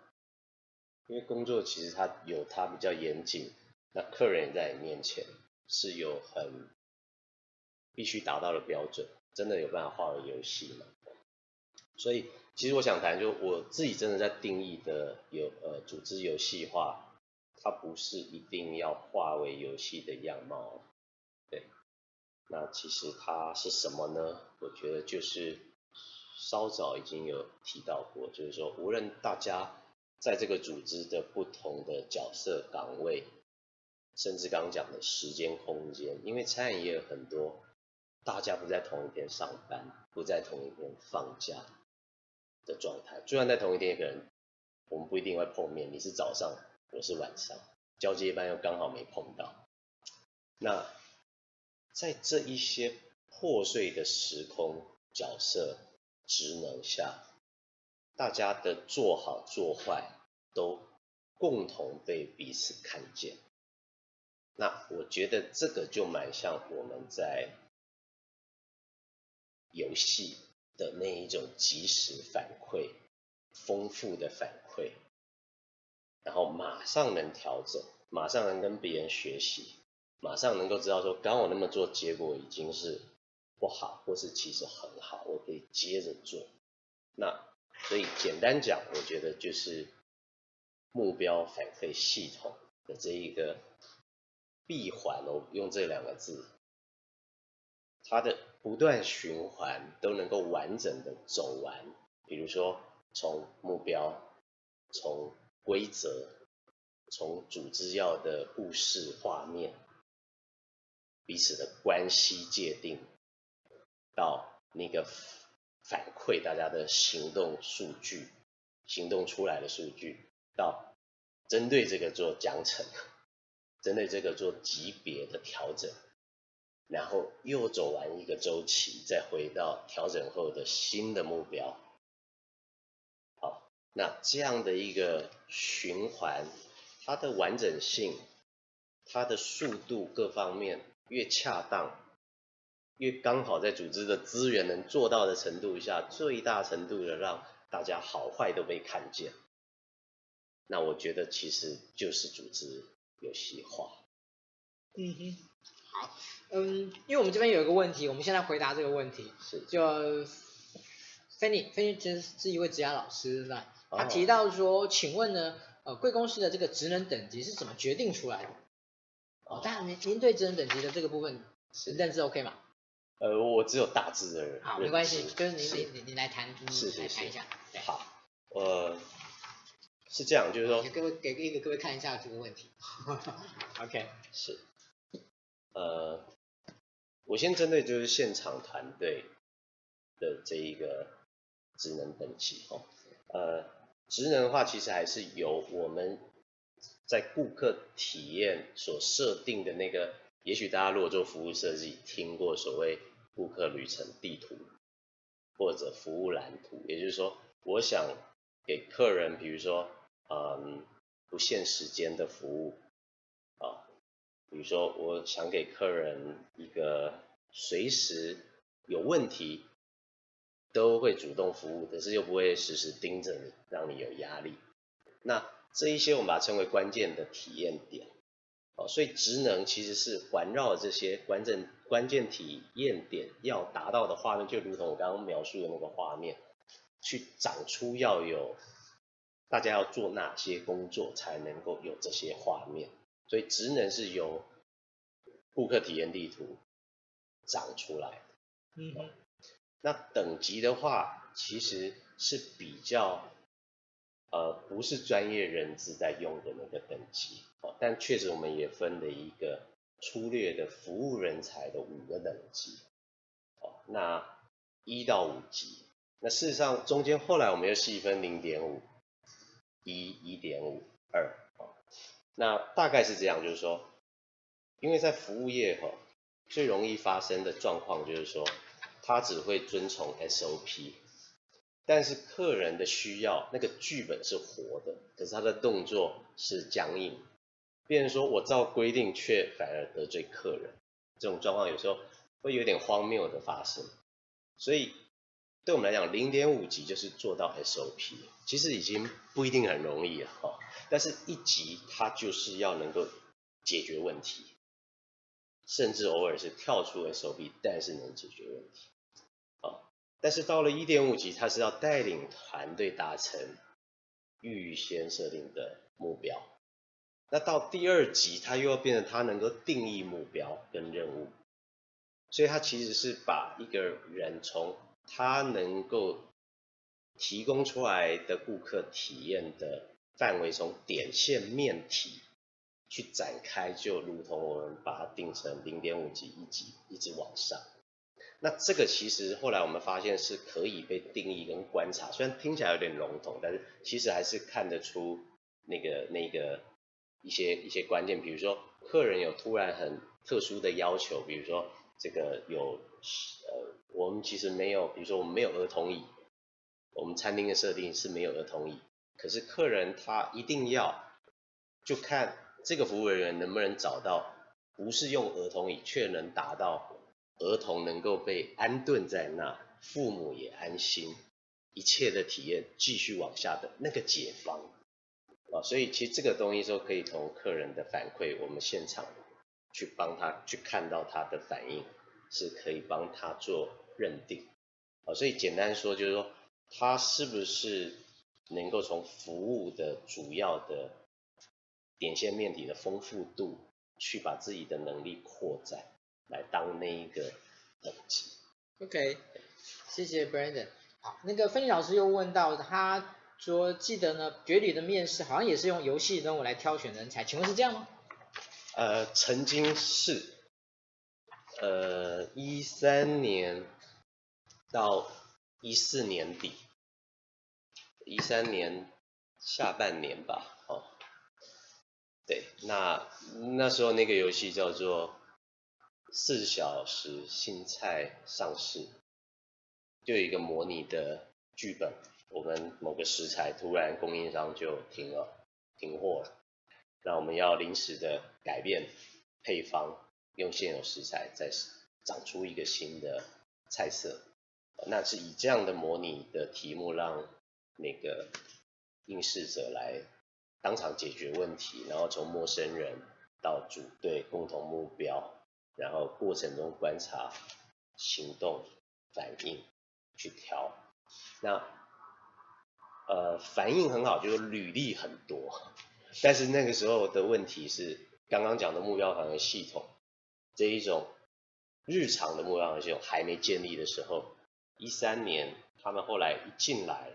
[1.07, 3.51] 因为工作其实它有它比较严谨，
[3.93, 5.25] 那客人也在你面前
[5.67, 6.67] 是有很
[7.93, 10.85] 必须达到的标准，真的有办法化为游戏吗？
[11.97, 17.19] 所以其实我想谈，就我自己真的在定义的有呃组织游戏化，
[17.61, 20.83] 它不是一定要化为游戏的样貌，
[21.49, 21.63] 对。
[22.49, 24.41] 那其实它是什么呢？
[24.59, 25.59] 我觉得就是
[26.37, 29.81] 稍早已经有提到过，就是说无论大家
[30.19, 33.23] 在这个组织的不同的角色岗位，
[34.15, 37.63] 甚至刚刚讲的时间空间，因为餐饮业很多，
[38.23, 41.65] 大家不在同一天上班，不在同一天放假。
[42.67, 44.27] 的状态，就算在同一天，可能
[44.89, 45.93] 我们不一定会碰面。
[45.93, 46.57] 你是早上，
[46.89, 47.55] 我是晚上，
[47.99, 49.67] 交接班又刚好没碰到。
[50.57, 50.83] 那
[51.93, 52.97] 在这一些
[53.29, 54.81] 破碎的时空
[55.13, 55.77] 角色
[56.25, 57.23] 职能下，
[58.15, 60.09] 大家的做好做坏
[60.53, 60.79] 都
[61.33, 63.37] 共同被彼此看见。
[64.55, 67.49] 那我觉得这个就蛮像我们在
[69.71, 70.37] 游戏。
[70.77, 72.89] 的那一种即时反馈，
[73.53, 74.91] 丰富的反馈，
[76.21, 79.75] 然后马上能调整，马上能跟别人学习，
[80.19, 82.99] 马上能够知道说，刚我那么做，结果已经是
[83.57, 86.45] 不好，或是其实很好，我可以接着做。
[87.15, 87.41] 那
[87.87, 89.87] 所以简单讲，我觉得就是
[90.91, 92.57] 目标反馈系统
[92.87, 93.57] 的这一个
[94.65, 96.45] 闭环哦，用这两个字，
[98.03, 98.37] 它的。
[98.65, 101.85] 不断循环都能够完整的走完，
[102.25, 102.81] 比如说
[103.13, 104.19] 从目标、
[104.91, 106.27] 从规则、
[107.11, 109.71] 从组织要的故事画面、
[111.27, 112.99] 彼此的关系界定，
[114.15, 115.07] 到那个
[115.87, 118.27] 反馈大家的行动数据、
[118.85, 120.95] 行动出来的数据，到
[121.47, 122.83] 针对这个做奖惩，
[123.83, 125.91] 针对这个做级别的调整。
[126.87, 131.75] 然后又走完一个周期，再回到调整后的新的目标。
[133.41, 136.45] 好，那这样的一个循环，
[137.03, 138.15] 它的完整性、
[139.05, 141.91] 它的速度各方面越恰当，
[142.97, 149.33] 越刚好在组织的资源能做到的程度下，最大程度的让大家好坏都被看见。
[150.67, 152.85] 那我觉得其实就是组织
[153.19, 153.91] 游戏化。
[154.97, 155.37] 嗯哼，
[155.91, 156.17] 好。
[156.51, 159.31] 嗯，因为我们这边有一个问题，我们现在回答这个问题。
[159.41, 159.59] 是。
[159.67, 160.25] 就
[161.37, 168.49] 菲尼，菲尼其实是一位职业老师，那他提到说，请问呢，呃，贵公司的这个职能等级是怎么决定出来的？
[169.43, 171.43] 哦，当然您您对职能等级的这个部分
[171.73, 172.53] 是认知 OK 吗？
[173.19, 174.61] 呃，我只有大致的人。
[174.63, 177.45] 好，没关系，就是您您您您来谈，是是是，来谈一下。
[177.85, 178.05] 好，
[178.49, 178.97] 呃，
[180.09, 182.71] 是这样，就是说，给各位给给各位看一下这个问题。
[183.81, 184.59] OK，是，
[185.73, 186.25] 呃。
[187.27, 189.25] 我先针对就是现场团队
[190.19, 191.07] 的这一个
[191.75, 192.85] 职能等级哦，
[193.33, 193.65] 呃，
[194.07, 196.19] 职能的话其实还是由我们
[197.07, 200.13] 在顾客体验所设定的那个，
[200.45, 202.99] 也许大家如果做服务设计听过所谓
[203.33, 204.55] 顾客旅程地图
[205.57, 208.15] 或者服务蓝图，也就是说，我想
[208.63, 209.89] 给客人，比如说，
[210.29, 210.85] 嗯，
[211.29, 212.79] 不限时间的服务
[213.57, 213.89] 啊。
[214.51, 218.37] 比如说，我想给客人一个随时
[218.87, 219.65] 有问题
[220.71, 224.53] 都会主动服务，可是又不会时时盯着你，让你有压力。
[225.23, 225.43] 那
[225.73, 228.07] 这一些我们把它称为关键的体验点。
[228.75, 236.37] 哦，所以职能其实是环绕这些关键关键体验点要达到的画面，就如同我刚刚描述的那个画面，
[237.01, 238.55] 去长出要有
[239.47, 242.89] 大家要做哪些工作才能够有这些画面。
[243.27, 244.43] 所以职能是由
[245.53, 246.57] 顾客体验地图
[247.47, 248.35] 长出来的。
[248.75, 249.09] 嗯哼，
[249.81, 253.23] 那等级的话，其实是比较
[254.31, 257.43] 呃不是专业人士在用的那个等级。
[257.61, 259.61] 哦，但确实我们也分了一个
[260.01, 262.79] 粗略的服务人才的五个等级。
[263.59, 264.23] 哦，那
[264.83, 265.85] 一到五级，
[266.19, 268.81] 那事实上中间后来我们又细分零点五、
[269.83, 271.33] 一、一点五、二。
[272.37, 273.89] 那大概是这样，就是说，
[274.81, 275.89] 因为在服务业哈，
[276.49, 278.45] 最容易发生的状况就是说，
[279.01, 280.91] 他只会遵从 SOP，
[281.85, 287.17] 但是客人的需要那个剧本是活的，可是他的动作是僵硬，
[287.87, 290.73] 变成说我照规定却反而得罪客人，
[291.19, 291.97] 这种状况有时候
[292.41, 293.85] 会有点荒谬的发生，
[294.57, 294.93] 所以
[295.63, 298.15] 对我们来讲，零点五级就是做到 SOP，
[298.45, 300.59] 其实已经不一定很容易了哈。
[300.89, 303.07] 但是一级它就是要能够
[303.63, 304.43] 解决问题，
[305.65, 308.89] 甚至偶尔是跳出 SOP，但是能解决问题。
[310.21, 313.39] 但是到了一点五级，他是要带领团队达成
[314.39, 316.41] 预先设定的目标。
[317.29, 321.27] 那到第二级，他又要变成他能够定义目标跟任务。
[322.29, 324.75] 所以他其实是把一个人从
[325.07, 326.19] 他能够
[327.17, 332.21] 提供出来的顾客体验的范围，从点线面体
[332.89, 337.59] 去展开，就如同我们把它定成零点五级一级，一直往上。
[338.41, 345.19] 那这个其实后来我们发现是可以被定义跟观察，虽然听起来有点笼统，但是其实还是看得出
[345.65, 346.61] 那个那个
[347.21, 352.79] 一些一些关键，比如说客人有突然很特殊的要求，比如说这个有
[353.47, 356.03] 呃，我们其实没有，比如说我们没有儿童椅，
[356.93, 358.79] 我们餐厅的设定是没有儿童椅，
[359.17, 361.03] 可是客人他一定要
[361.83, 364.33] 就看这个服务人员能不能找到
[364.75, 366.91] 不是用儿童椅却能达到。
[367.39, 371.13] 儿童能够被安顿在那，父母也安心，
[371.73, 374.59] 一切的体验继续往下的那个解方
[375.51, 379.05] 啊，所以其实这个东西说可以从客人的反馈，我们现场
[379.73, 381.83] 去帮他去看到他的反应，
[382.31, 384.47] 是可以帮他做认定
[385.03, 386.31] 啊，所以简单说就是说，
[386.69, 387.93] 他是不是
[388.49, 390.91] 能够从服务的主要的
[391.99, 393.59] 点线面体的丰富度，
[393.99, 395.85] 去把自己的能力扩展。
[396.27, 397.31] 来当那一个
[397.81, 398.31] 等级。
[398.79, 399.17] OK，
[399.87, 400.67] 谢谢 Brandon。
[400.99, 407.87] 好，那个芬妮老师又问到，他说记得呢，绝旅的面试好像也是用游戏任务来挑选人才，请问是这样吗？
[408.75, 410.33] 呃，曾经是，
[411.61, 413.63] 呃，一三年
[414.71, 415.09] 到
[415.61, 416.51] 一四年底，
[418.05, 418.91] 一三年
[419.39, 420.83] 下半年吧，哦，
[422.25, 423.07] 对，那
[423.57, 425.15] 那时候那个游戏叫做。
[426.11, 428.87] 四小时新菜上市，
[430.03, 431.93] 就有一个模拟的剧本。
[432.29, 435.45] 我们某个食材突然供应商就停了，
[435.77, 436.31] 停货了，
[437.03, 438.89] 那我们要临时的改变
[439.43, 439.97] 配方，
[440.35, 441.49] 用现有食材再
[442.03, 443.23] 长出一个新的
[443.69, 444.21] 菜色。
[444.87, 447.27] 那是以这样的模拟的题目，让
[447.77, 448.27] 那个
[449.05, 450.01] 应试者来
[450.61, 452.99] 当场解决问题，然后从陌生人
[453.41, 455.34] 到组队共同目标。
[455.75, 457.33] 然后过程中观察
[457.97, 458.65] 行动
[459.13, 459.61] 反应
[460.15, 460.73] 去调，
[461.41, 461.61] 那
[463.09, 465.61] 呃反应很好，就是履历很多，
[466.23, 469.85] 但是那个时候的问题是刚刚讲的目标反馈系统
[470.55, 471.07] 这一种
[471.83, 474.35] 日常的目标反馈系统还没建立的时候，
[474.77, 475.53] 一三年
[475.83, 477.11] 他们后来一进来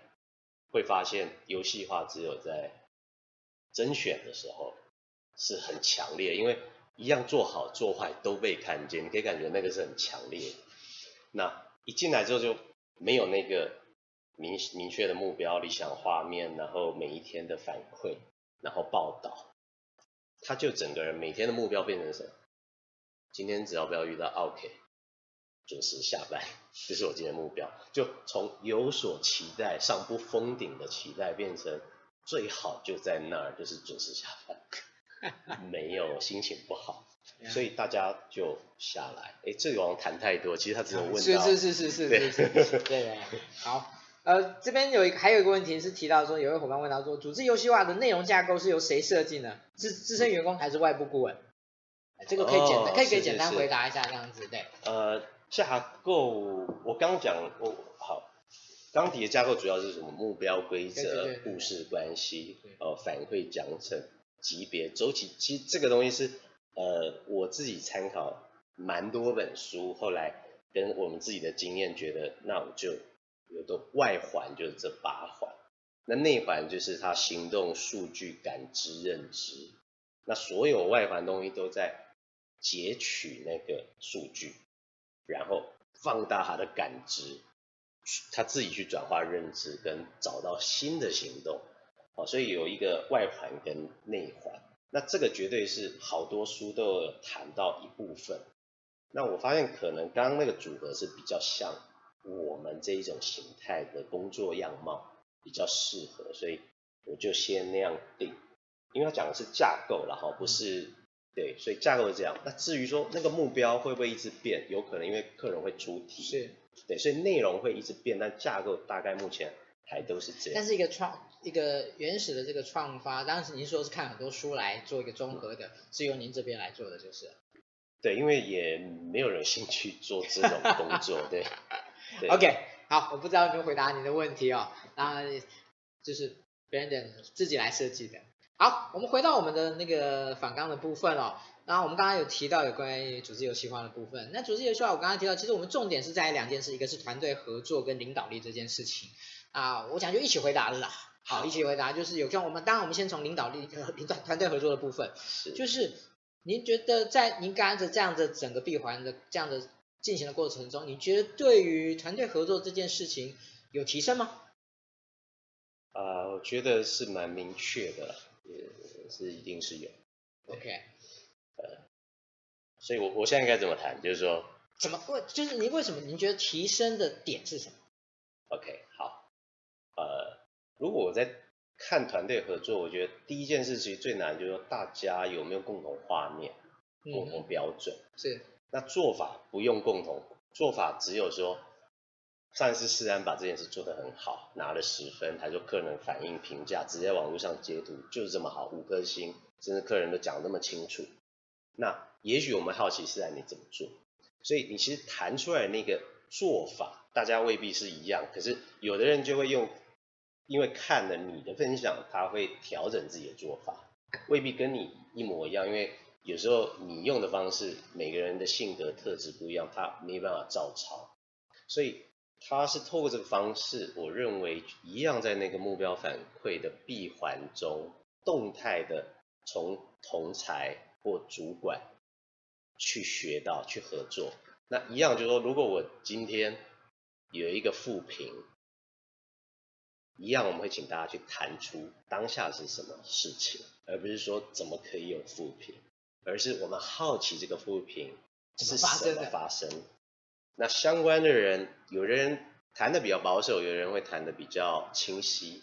[0.70, 2.72] 会发现游戏化只有在
[3.72, 4.74] 甄选的时候
[5.34, 6.58] 是很强烈，因为。
[7.00, 10.52] 一样做好做坏都被看见，你可以感觉那个是很强烈。
[11.32, 12.54] 那一进来之后就
[12.98, 13.72] 没有那个
[14.36, 18.18] 明明确的目标、理想画面，然后每一天的反馈，
[18.60, 19.54] 然后报道，
[20.42, 22.30] 他就整个人每天的目标变成什么？
[23.32, 24.70] 今天只要不要遇到 OK，
[25.66, 26.44] 准时下班，
[26.86, 27.72] 这是我今天目标。
[27.94, 31.80] 就从有所期待、上不封顶的期待，变成
[32.26, 34.60] 最好就在那儿，就是准时下班。
[35.70, 37.06] 没有心情不好，
[37.48, 39.34] 所以大家就下来。
[39.46, 41.20] 哎，这个好像谈太多，其实他只有问到。
[41.20, 42.78] 是是是是是是是。
[42.80, 43.18] 对对。
[43.58, 43.92] 好，
[44.24, 49.58] 呃，这边有一个还有一个问题是提到说，有一位伙伴问到说，组织游戏化的内容架构是由谁设计呢？
[49.76, 51.36] 是资深员工还是外部顾问？
[52.28, 54.64] 这个可以简单，哦、可以可以简单回答一下这样子，对。
[54.84, 58.30] 呃，架构我刚讲，我好，
[58.92, 60.10] 钢铁的架构主要是什么？
[60.10, 64.02] 目标规则、故事关系、呃，反馈奖惩。
[64.40, 66.30] 级别周期，其实这个东西是
[66.74, 70.34] 呃我自己参考蛮多本书，后来
[70.72, 72.96] 跟我们自己的经验觉得，那我就
[73.48, 75.52] 有的外环就是这八环，
[76.04, 79.70] 那内环就是他行动、数据、感知、认知，
[80.24, 81.98] 那所有外环东西都在
[82.60, 84.54] 截取那个数据，
[85.26, 87.40] 然后放大他的感知，
[88.32, 91.60] 他自己去转化认知跟找到新的行动。
[92.26, 98.40] 所以有一个外环跟内环，那这个绝对是好多书都有谈到一部分。
[99.12, 101.74] 那我发现可能刚刚那个组合是比较像
[102.24, 105.04] 我们这一种形态的工作样貌
[105.42, 106.60] 比较适合，所以
[107.04, 108.32] 我就先那样定。
[108.92, 110.92] 因为他讲的是架构了哈，不是
[111.34, 112.36] 对，所以架构是这样。
[112.44, 116.50] 那至于说那个目标会不会一直变，有可能因为客人会出题，是，
[116.88, 119.52] 对，所以内容会一直变，但架构大概目前
[119.90, 120.52] 还都是这样。
[120.54, 121.26] 但是一个创。
[121.42, 127.30] 一个原始的这个创发，当时您说是看很多书来做一个综合的，嗯、是由您这边来做的，就是。
[128.02, 131.42] 对，因为也没有人兴趣做这种工作，对。
[132.20, 132.58] 对 OK，
[132.90, 135.24] 好，我不知道有没有回答您的问题哦，那
[136.02, 138.18] 就是 Brandon 自己来设计的。
[138.58, 141.38] 好，我们回到我们的那个反纲的部分哦。
[141.64, 144.30] 然后我们刚刚有提到有关于组织游戏化的部分。
[144.34, 149.08] 那组织游戏化，我刚刚提到，其实我们重点是在两件事，一个是团队合作跟领导力这件事情
[149.52, 149.86] 啊。
[149.88, 150.90] 我想就一起回答了啦。
[151.22, 155.92] 好，一起回答就是有像我们，当然我们先从领导力和团团队合作的部分，是就是
[156.42, 159.68] 您觉得在您刚才这样的整个闭环的这样的
[160.00, 163.36] 进行的过程中，你觉得对于团队合作这件事情
[163.70, 164.42] 有提升吗？
[165.92, 168.14] 啊、呃，我觉得是蛮明确的。
[168.52, 169.88] 也是一定是有
[170.46, 170.82] ，OK，
[171.54, 171.64] 呃，
[172.80, 174.02] 所以我我现在该怎么谈？
[174.02, 174.44] 就是说，
[174.80, 175.22] 怎么为？
[175.28, 176.00] 就是您为什么？
[176.00, 177.76] 您觉得提升的点是什么
[178.48, 178.79] ？OK，呃，
[180.80, 181.30] 如果我在
[181.76, 186.52] 看团队合作，我觉得第一件事其实最难就是说大家有没有共同画面、
[187.04, 187.94] 共同标准。
[187.94, 188.40] 嗯、是。
[188.72, 190.22] 那做法不用共同，
[190.52, 191.58] 做法只有说。
[192.52, 201.04] 上一次世安把这件事做得很好，拿了十分，他说客人反应评价直接在网络上截图就是这么好，五颗星，甚至客人都讲得那么清楚。
[201.76, 203.86] 那也许我们好奇世安你怎么做，
[204.42, 209.68] 所以你其实谈出来那个做法，大家未必是一样，可是有的人就会用，
[210.50, 213.88] 因为看了你的分享，他会调整自己的做法，
[214.28, 215.92] 未必跟你一模一样，因为
[216.24, 221.16] 有时候你用的方式，每个人的性格特质不一样，他没办法照抄，
[221.68, 222.02] 所以。
[222.42, 227.92] 他是透过这个方式，我认为一样在那个目标反馈的闭环中，
[228.24, 229.08] 动态的
[229.44, 231.82] 从同才或主管
[232.78, 234.32] 去学到去合作。
[234.68, 236.56] 那一样就是说，如果我今天
[237.30, 238.32] 有一个负评，
[240.20, 245.74] 一样我们会请大家去谈出当下是什么事情，而不是说怎么可以有负评，
[246.24, 248.14] 而是我们好奇这个负评
[248.58, 249.70] 是什么发生。
[250.56, 252.38] 那相关的人，有的人
[252.74, 255.62] 谈的比较保守，有人会谈的比较清晰，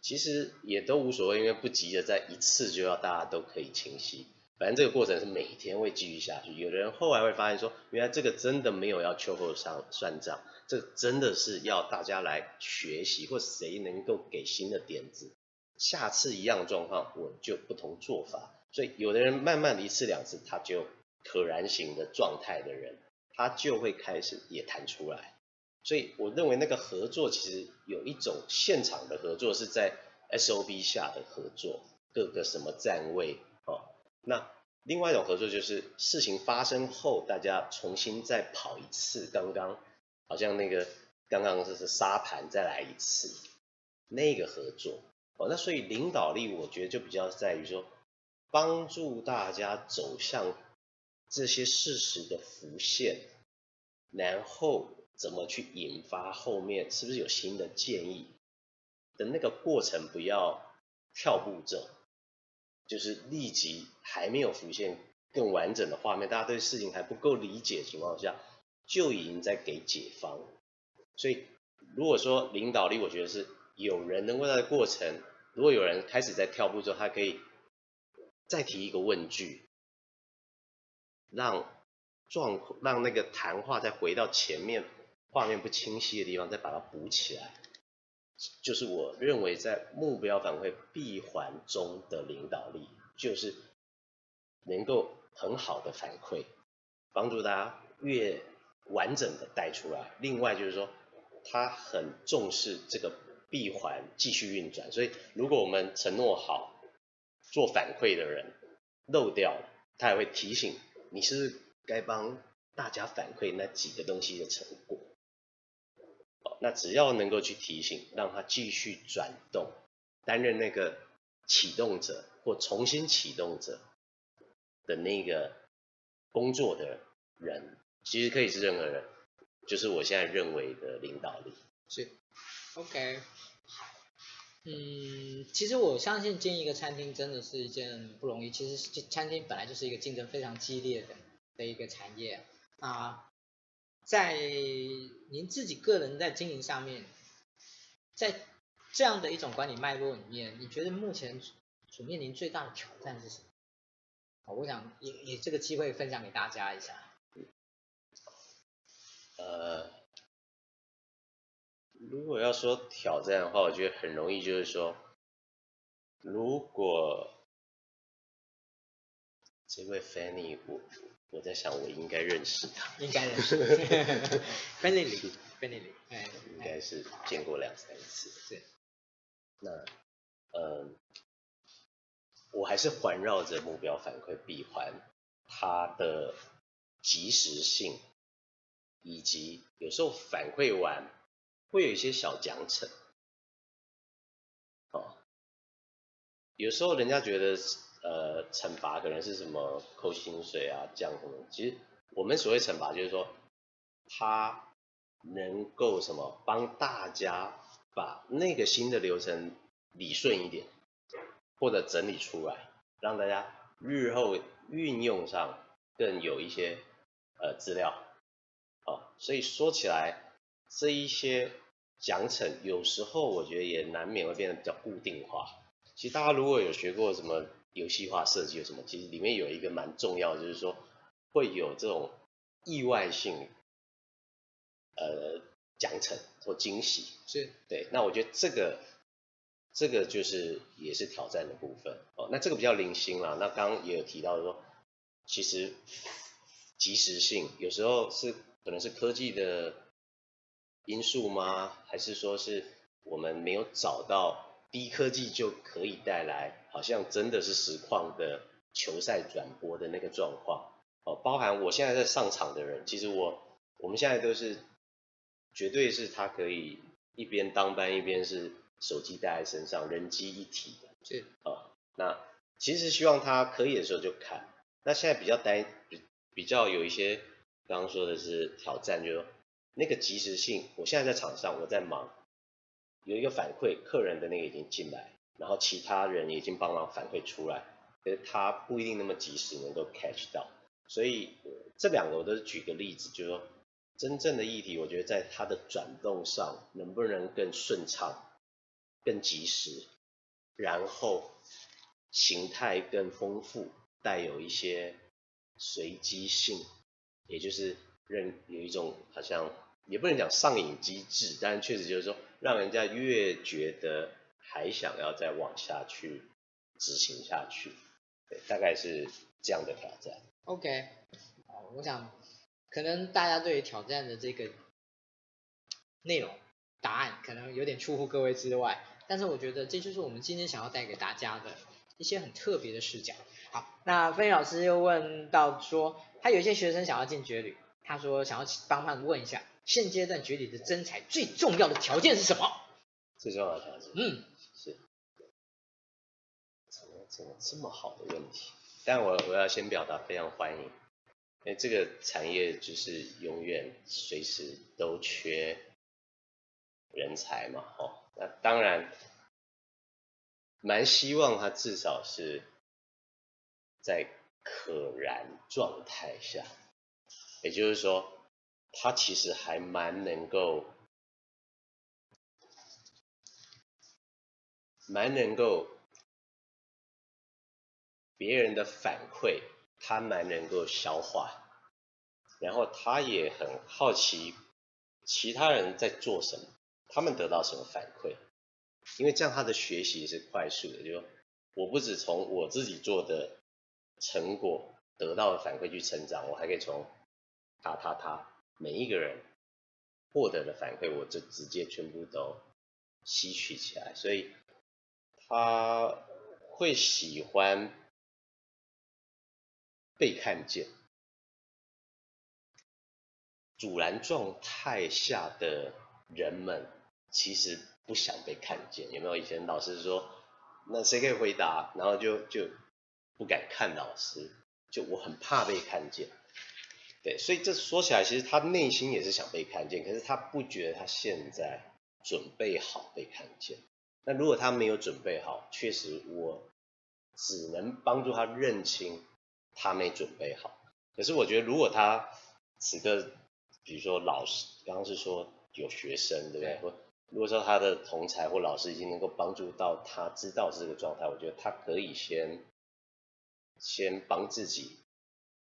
[0.00, 4.28] 其实也都无所谓，因为不急着在一次就要大家都可以清晰。
[4.58, 6.52] 反正这个过程是每天会继续下去。
[6.54, 15.34] 有的人后来会发现说，原来这个真的没有要秋后算算账，这个真的是要大家来学习，或谁能够给新的点子，
[15.76, 18.54] 下次一样状况我就不同做法。
[18.72, 20.86] 所以有的人慢慢的一次两次，他就
[21.24, 22.98] 可燃型的状态的人。
[23.38, 25.34] 他就会开始也谈出来，
[25.82, 29.92] 所以我认为那个合作其实有一种现场的合作是在
[30.32, 31.82] SOP 下的合作，
[32.14, 33.36] 各个什么站位。
[34.28, 34.50] 那
[34.82, 39.78] 另外一种合作就是事情发生后，大家重新再跑一次，刚刚
[40.26, 40.88] 好像那个
[41.28, 43.32] 刚刚就是沙盘再来一次
[44.08, 45.00] 那个合作
[45.36, 45.46] 哦。
[45.48, 47.86] 那所以领导力我觉得就比较在于说
[48.50, 50.54] 帮助大家走向。
[51.28, 53.18] 这些事实的浮现，
[54.12, 58.30] 然后怎么去引发后面是不是有新的建议
[59.16, 60.62] 的那个过程，不要
[61.12, 61.90] 跳步骤，
[62.86, 64.98] 就是立即还没有浮现
[65.32, 68.36] 更完整的画面，大家对事情还不够理解的情况下，
[68.86, 70.40] 就已经在给解方。
[71.16, 71.44] 所以
[71.96, 75.20] 如果说领导力，我觉得是有人能够在过程，
[75.54, 77.40] 如果有人开始在跳步之后，他可以
[78.46, 79.62] 再提一个问句。
[81.32, 81.68] 让
[82.28, 84.84] 状况让那个谈话再回到前面
[85.28, 87.52] 画面不清晰的地方，再把它补起来，
[88.62, 93.54] 就是我认为在目标反馈闭环中的领导力，就是
[94.64, 96.44] 能够很好的反馈，
[97.12, 98.42] 帮助大家越
[98.90, 100.12] 完整的带出来。
[100.20, 100.88] 另外就是说，
[101.44, 103.12] 他很重视这个
[103.48, 106.80] 闭环继续运转，所以如果我们承诺好
[107.52, 108.52] 做反馈的人
[109.06, 110.78] 漏掉了，他也会提醒。
[111.10, 112.42] 你是该帮
[112.74, 114.98] 大家反馈那几个东西的成果，
[116.60, 119.70] 那只要能够去提醒，让他继续转动，
[120.24, 120.98] 担任那个
[121.46, 123.80] 启动者或重新启动者
[124.86, 125.52] 的那个
[126.32, 127.00] 工作的
[127.38, 129.04] 人，其实可以是任何人，
[129.66, 131.52] 就是我现在认为的领导力。
[131.88, 132.08] 是
[132.74, 133.20] ，OK
[133.66, 133.84] 好。
[134.64, 138.50] 嗯，其实我相信经营一个餐厅真的是一件不容易。
[138.50, 141.14] 其实餐厅本来就是一个竞争非常激烈的
[141.56, 142.44] 的一个产业
[142.80, 143.25] 啊。
[144.06, 144.38] 在
[145.30, 147.04] 您自己个人在经营上面，
[148.14, 148.46] 在
[148.92, 151.42] 这样的一种管理脉络里面，你觉得目前
[151.88, 153.40] 所面临最大的挑战是什
[154.44, 154.54] 么？
[154.54, 156.94] 我想也也这个机会分享给大家一下。
[159.36, 159.94] 呃。
[162.08, 164.94] 如果要说挑战的话，我觉得很容易，就是说，
[166.20, 167.25] 如果
[169.76, 170.80] 这位 Fanny，我
[171.28, 173.58] 我在想，我应该认识他，应该认识，
[174.80, 178.30] Fanny 便利里，哎，应该是见过两三次。
[178.30, 178.62] 是。
[179.58, 179.70] 那，
[180.52, 180.88] 呃，
[182.52, 184.94] 我还是环绕着目标反馈闭环，
[185.46, 186.34] 它的
[187.02, 188.00] 及时性，
[189.02, 191.06] 以及有时候反馈完
[191.68, 192.88] 会有一些小奖惩。
[194.92, 195.18] 哦，
[196.54, 197.58] 有时候人家觉得，
[198.06, 201.76] 呃，惩罚可能是什么扣薪水啊，这样什么，其实
[202.14, 203.26] 我们所谓惩罚就是说，
[204.06, 204.68] 他
[205.34, 207.60] 能够什么帮大家。
[207.96, 209.56] 把那个新的流程
[209.92, 210.66] 理顺一点，
[211.58, 212.68] 或者整理出来，
[213.00, 213.46] 让大家
[213.78, 214.36] 日后
[214.68, 215.58] 运用上
[215.96, 216.76] 更有一些
[217.40, 217.94] 呃资料，
[218.84, 220.14] 哦，所以说起来
[220.68, 221.50] 这一些
[221.98, 225.46] 奖惩有时候我觉得也难免会变得比较固定化。
[225.94, 227.46] 其实大家如果有学过什么
[227.76, 230.76] 游戏化设计有什么，其实里面有一个蛮重要的，就是说
[231.32, 232.10] 会有这种
[232.64, 233.48] 意外性，
[234.96, 235.40] 呃。
[235.78, 238.80] 奖惩或惊喜是对，那我觉得这个
[239.74, 242.30] 这个就是也是挑战的部分哦。
[242.32, 243.36] 那这个比较零星啦。
[243.38, 244.58] 那刚刚也有提到说，
[245.26, 245.74] 其实
[246.78, 248.32] 及时性有时候是
[248.64, 249.74] 可能是科技的
[250.86, 251.76] 因素吗？
[251.88, 252.64] 还是说是
[253.02, 258.42] 我们没有找到低科技就可以带来好像真的是实况的
[258.72, 260.72] 球赛转播的那个状况
[261.04, 261.16] 哦？
[261.24, 263.42] 包含我现在在上场的人，其实我
[263.78, 264.58] 我们现在都是。
[265.58, 266.80] 绝对是他可以
[267.14, 270.88] 一边当班一边是手机带在身上，人机一体的。
[271.02, 272.20] 是啊，那
[272.58, 274.52] 其实希望他可以的时候就看。
[274.84, 276.02] 那现在比较担比
[276.34, 277.22] 比较有一些
[277.66, 279.24] 刚刚说的是挑战，就是说
[279.72, 280.68] 那个及时性。
[280.76, 282.12] 我现在在场上，我在忙，
[283.06, 287.64] 有一个反馈，客人的那个已经进来，然后其他人已经帮忙反馈出来，
[288.04, 290.46] 可是他不一定那么及时能够 catch 到。
[290.88, 291.30] 所以
[291.78, 293.42] 这两个我都是举个例子，就是说。
[293.98, 298.28] 真正的议题，我觉得在它的转动上能不能更顺畅、
[299.02, 299.70] 更及时，
[300.54, 301.30] 然后
[302.10, 303.70] 形态更丰富，
[304.02, 304.94] 带有一些
[305.56, 306.58] 随机性，
[307.26, 309.50] 也就是认有一种好像
[309.86, 316.22] 也不能讲上瘾机制，但确实就是说，让人家越觉得还想要再往下去
[316.78, 317.72] 执行下去，
[318.28, 319.08] 对，大概是
[319.42, 320.14] 这样的挑战。
[320.44, 320.88] OK，
[321.74, 322.10] 我想。
[322.68, 324.50] 可能大家对于挑战的这个
[326.02, 326.30] 内容
[326.82, 331.56] 答案可能有点出乎各位之外，但是我觉得这就是我们今天想要带给大家的
[331.96, 333.14] 一些很特别的视角。
[333.50, 342.50] 好，那飞老师又问到说，他有一些学生想要进绝旅，他说想要帮忙问一下，现阶段绝旅的真才最重要的条件是什么？
[343.18, 344.78] 最重要的条件，嗯，是，
[346.70, 348.50] 怎么怎么这么好的问题？
[348.84, 350.70] 但我我要先表达非常欢迎。
[351.44, 355.56] 因为，这个产业就是永远随时都缺
[356.92, 358.92] 人才嘛，哦，那当然
[360.60, 362.42] 蛮希望他至少是
[363.80, 364.08] 在
[364.42, 366.44] 可燃状态下，
[367.42, 368.15] 也就是说，
[368.80, 370.64] 他其实还蛮能够，
[374.88, 375.66] 蛮能够
[378.16, 379.42] 别人的反馈。
[379.78, 381.30] 他蛮能够消化，
[382.40, 384.34] 然后他也很好奇
[385.04, 386.44] 其他人在做什么，
[386.88, 388.16] 他们得到什么反馈，
[388.98, 390.82] 因为这样他的学习是快速的。
[390.82, 391.04] 就
[391.52, 393.38] 我不止从我自己做的
[394.00, 396.86] 成果得到的反馈去成长，我还可以从
[397.60, 398.26] 他他他
[398.58, 399.22] 每一个人
[400.12, 402.40] 获得的反馈，我就直接全部都
[403.04, 404.30] 吸取起来，所以
[405.28, 406.04] 他
[406.50, 407.72] 会喜欢。
[409.98, 410.66] 被看见，
[413.56, 415.72] 阻拦状态下的
[416.14, 416.70] 人们
[417.10, 418.92] 其实不想被看见。
[418.92, 420.06] 有没有以前老师说，
[420.68, 421.72] 那谁可以回答？
[421.76, 422.46] 然后就就
[423.16, 424.30] 不敢看老师，
[424.70, 426.10] 就我很怕被看见。
[427.06, 431.60] 对，所以这说起来，其实他内心也是想被看见，可是他不觉得他现在
[432.02, 433.58] 准备好被看见。
[434.02, 436.42] 那如果他没有准备好，确实我
[437.14, 439.04] 只能帮助他认清。
[439.58, 440.54] 他没准备好，
[440.96, 442.10] 可是我觉得如果他
[442.58, 443.10] 此刻，
[443.64, 446.58] 比如说老师刚刚是说有学生，对不对？
[446.60, 446.74] 或
[447.08, 452.44] 如果说他的同才或老师已经能够帮助到他知道是这个状态，我觉得他可以先
[453.58, 454.76] 先帮自己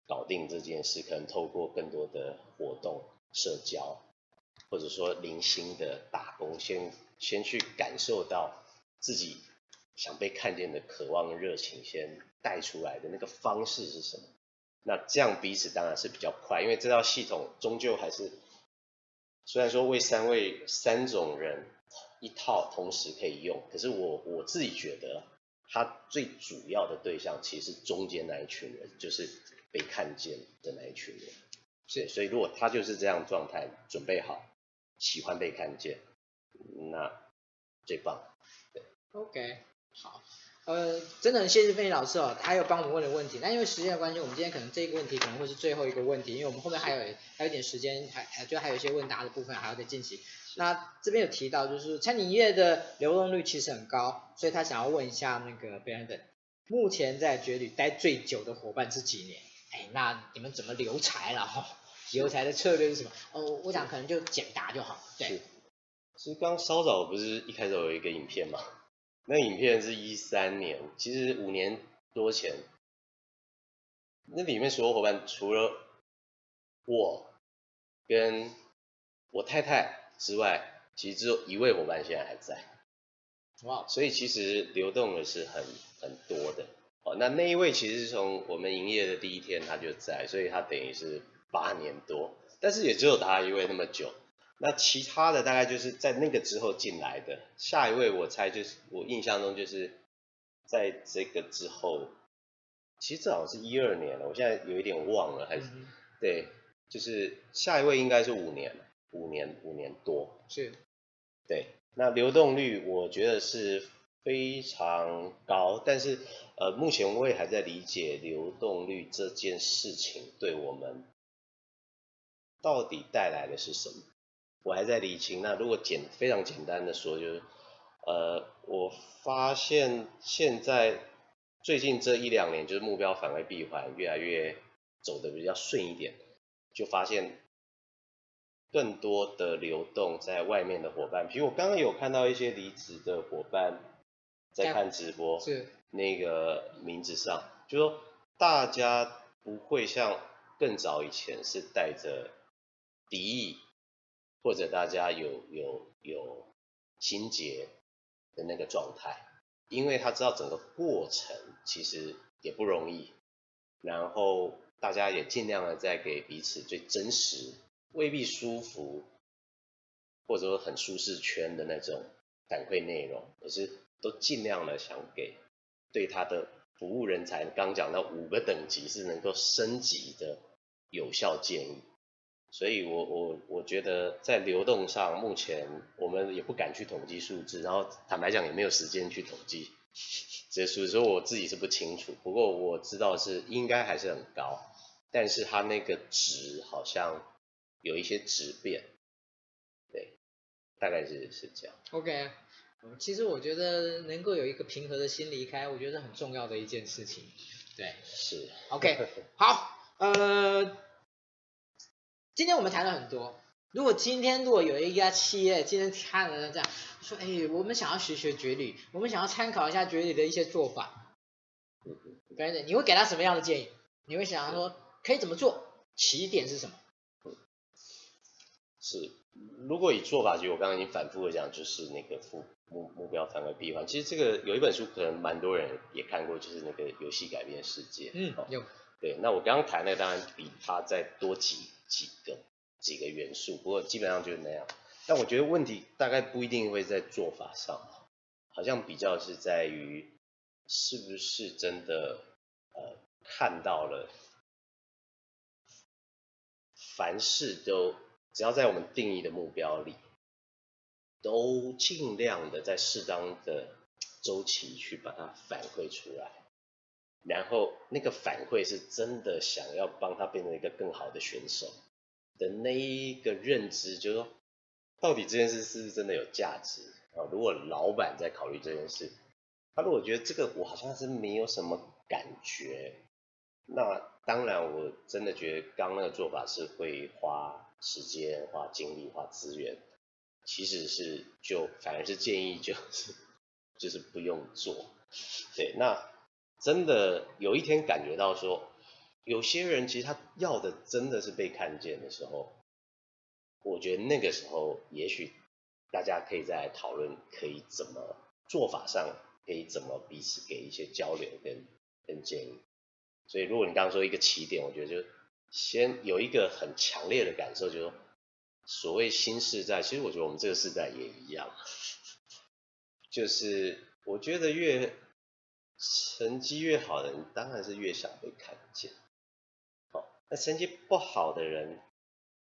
[0.07, 4.03] 搞定这件事，可能透过更多的活动、社交，
[4.70, 8.62] 或者说零星的打工，先先去感受到
[9.00, 9.36] 自己
[9.96, 12.18] 想被看见的渴望、热情，先。
[12.44, 14.24] 带出来的那个方式是什么？
[14.82, 18.32] 那这样彼此当然是比较快，因为这套系统终究还是
[19.44, 21.64] 虽然说为三位三种人
[22.20, 25.22] 一套同时可以用，可是我我自己觉得，
[25.70, 29.28] 它最主要的对象其实中间那一群人，就是
[29.73, 31.25] 被看见的那一群人。
[31.89, 34.45] 是，所以如果他就是这样状态，准备好，
[34.99, 35.99] 喜欢被看见，
[36.93, 37.11] 那
[37.85, 38.23] 最棒。
[38.73, 39.59] 对，OK，
[39.95, 40.23] 好。
[40.64, 43.41] 呃，真的很谢谢芬妮老师哦，他有帮我们问的问题。
[43.43, 50.20] 那因为时间的关系，我们今天可能这个问题可能会是最后一个问题，因为我们后面还有还有点时间，还还就还有一些问答的部分还要再进行。
[50.55, 56.20] 那这边有提到，就是餐饮业的流动率其实很高，所以他想要问一下那个 Brandon，
[56.68, 59.41] 目前在绝旅待最久的伙伴是几年？
[59.73, 61.66] 哎，那你们怎么留才了哈？
[62.12, 63.11] 留才的策略是什么？
[63.33, 65.03] 哦，我想可能就简答就好。
[65.18, 65.41] 对，
[66.16, 68.59] 其实刚稍早不是一开始有一个影片吗？
[69.25, 71.81] 那影片是一三年，其实五年
[72.12, 72.55] 多前，
[74.27, 75.73] 那里面所有伙伴除了
[76.85, 77.33] 我
[78.07, 78.55] 跟
[79.31, 82.62] 我太太之外，其实只有一位伙伴现在还在。
[83.62, 85.64] 哇，所以其实流动的是很
[86.01, 86.66] 很多的。
[87.05, 94.12] 哦，那那一位其实是从我们营业的第一天他就在，所以他等于是八年多，但是也只有他一位那么久。
[94.59, 99.98] 那其他的大概就是在那个之后进来的，下一位我猜就是我印象中就是
[100.64, 102.07] 在这个之后，
[103.00, 105.88] 其实这好像是一二年了，我现在有一点忘了，还是、嗯、
[106.20, 106.46] 对，
[106.88, 108.76] 就是下一位应该是五年，
[109.11, 110.72] 五年五年多，是，
[111.48, 113.82] 对，那流动率我觉得是
[114.25, 116.18] 非常高，但是
[116.57, 121.05] 呃目前我也还在理解流动率这件事情对我们
[122.61, 123.97] 到底带来的是什么。
[124.64, 125.43] 我还在理清。
[125.43, 127.43] 那如果简非常简单的说，就是，
[128.07, 128.93] 呃，我
[129.25, 131.01] 发现现在
[131.64, 134.57] 最近这一两年，就是目标反馈闭环越来越
[135.01, 136.14] 走得比较顺一点，
[136.73, 137.41] 就发现
[138.70, 141.27] 更多的流动在外面的伙伴。
[141.29, 143.81] 比如我刚刚有看到一些离职的伙伴
[144.53, 148.00] 在看直播，是那个名字上，就说
[148.38, 150.20] 大家不会像
[150.59, 152.30] 更早以前是带着
[153.09, 153.59] 敌意。
[154.44, 156.53] 或者大家有有有
[156.98, 157.68] 心结
[158.34, 159.24] 的那个状态，
[159.68, 163.12] 因为他知道整个过程其实也不容易，
[163.80, 167.55] 然后大家也尽量的在给彼此最真实、
[167.92, 169.05] 未必舒服
[170.26, 172.05] 或者说很舒适圈的那种
[172.48, 173.70] 反馈内容，可是
[174.03, 175.36] 都尽量的想给
[175.92, 176.48] 对他的
[176.78, 180.38] 服务人才，刚讲到五个等级是能够升级的
[180.90, 181.82] 有效建议。
[182.50, 189.70] 所以我，我我我觉得在流动上，目前我们也不敢去统计数字，然后坦白讲也没有时间去统计
[190.50, 192.14] 这数字，所以我自己是不清楚。
[192.22, 194.61] 不过我知道是应该还是很高，
[195.11, 197.22] 但是它那个值好像
[197.80, 198.84] 有一些质变，
[199.90, 200.18] 对，
[200.78, 201.74] 大概是是这样。
[201.92, 202.30] OK，
[202.99, 207.24] 其实我觉得能够有一个平和的心离开，我觉得很重要的一件事情。
[207.76, 208.49] 对，是。
[208.68, 210.76] OK， 好，呃。
[212.35, 213.39] 今天我们谈了很多。
[213.72, 216.66] 如果今天如果有一家企业今天看了这样
[217.03, 221.14] 说，哎，我们想要学学绝旅，我们想要参考一下绝旅的一些做法，
[221.85, 223.68] 嗯，你会给他什么样的建议？
[224.07, 224.74] 你会想要说
[225.05, 225.62] 可以怎么做？
[225.95, 226.74] 起点是什么？
[228.80, 229.12] 是，
[229.68, 233.87] 如果以做法，就我刚刚已经反复的讲，就是那个目目目标反馈闭环。
[233.87, 238.11] 其实这个有一本书，可能蛮多人也看过，就是那个游戏改变世界。
[238.14, 238.62] 嗯，有。
[239.01, 241.57] 对，那我刚刚谈的当然比它再多几
[241.89, 242.39] 几个
[242.78, 244.64] 几个元素，不过基本上就是那样。
[245.09, 247.80] 但我觉得问题大概不一定会在做法上，
[248.55, 250.09] 好像比较是在于
[250.68, 252.20] 是不是真的
[252.74, 254.09] 呃看到了，
[256.97, 257.97] 凡事都
[258.33, 259.95] 只要在我们定义的目标里，
[261.22, 263.68] 都尽量的在适当的
[264.22, 266.30] 周期去把它反馈出来。
[267.24, 271.72] 然后那个反馈是真的想要帮他变成一个更好的选手
[272.37, 274.28] 的那一个认知，就是说，
[275.01, 276.83] 到底这件事是不是真的有价值
[277.14, 277.22] 啊？
[277.30, 279.12] 如果老板在考虑这件事，
[279.76, 282.97] 他如果觉得这个我好像是没有什么感觉，
[283.66, 289.76] 那当然我真的觉得刚那个做法是会花时间、花精力、花资源，
[290.47, 293.14] 其实是就反而是建议就是
[293.78, 294.87] 就是不用做，
[295.57, 296.11] 对，那。
[296.64, 298.70] 真的有一天感觉到说，
[299.24, 302.53] 有些人其实他要的真的是被看见的时候，
[303.64, 305.33] 我觉得那个时候也许
[305.91, 308.16] 大家可以再来讨论，可以怎么
[308.49, 311.66] 做法上可以怎么彼此给一些交流跟
[312.07, 312.61] 跟建议。
[313.26, 315.09] 所以如果你刚刚说一个起点，我觉得就
[315.53, 317.94] 先有一个很强烈的感受，就是说
[318.64, 321.55] 所谓新世代，其实我觉得我们这个世代也一样，
[323.11, 324.94] 就是我觉得越
[326.16, 328.92] 成绩越好的人，当然是越想被看见。
[329.90, 331.78] 好，那成绩不好的人，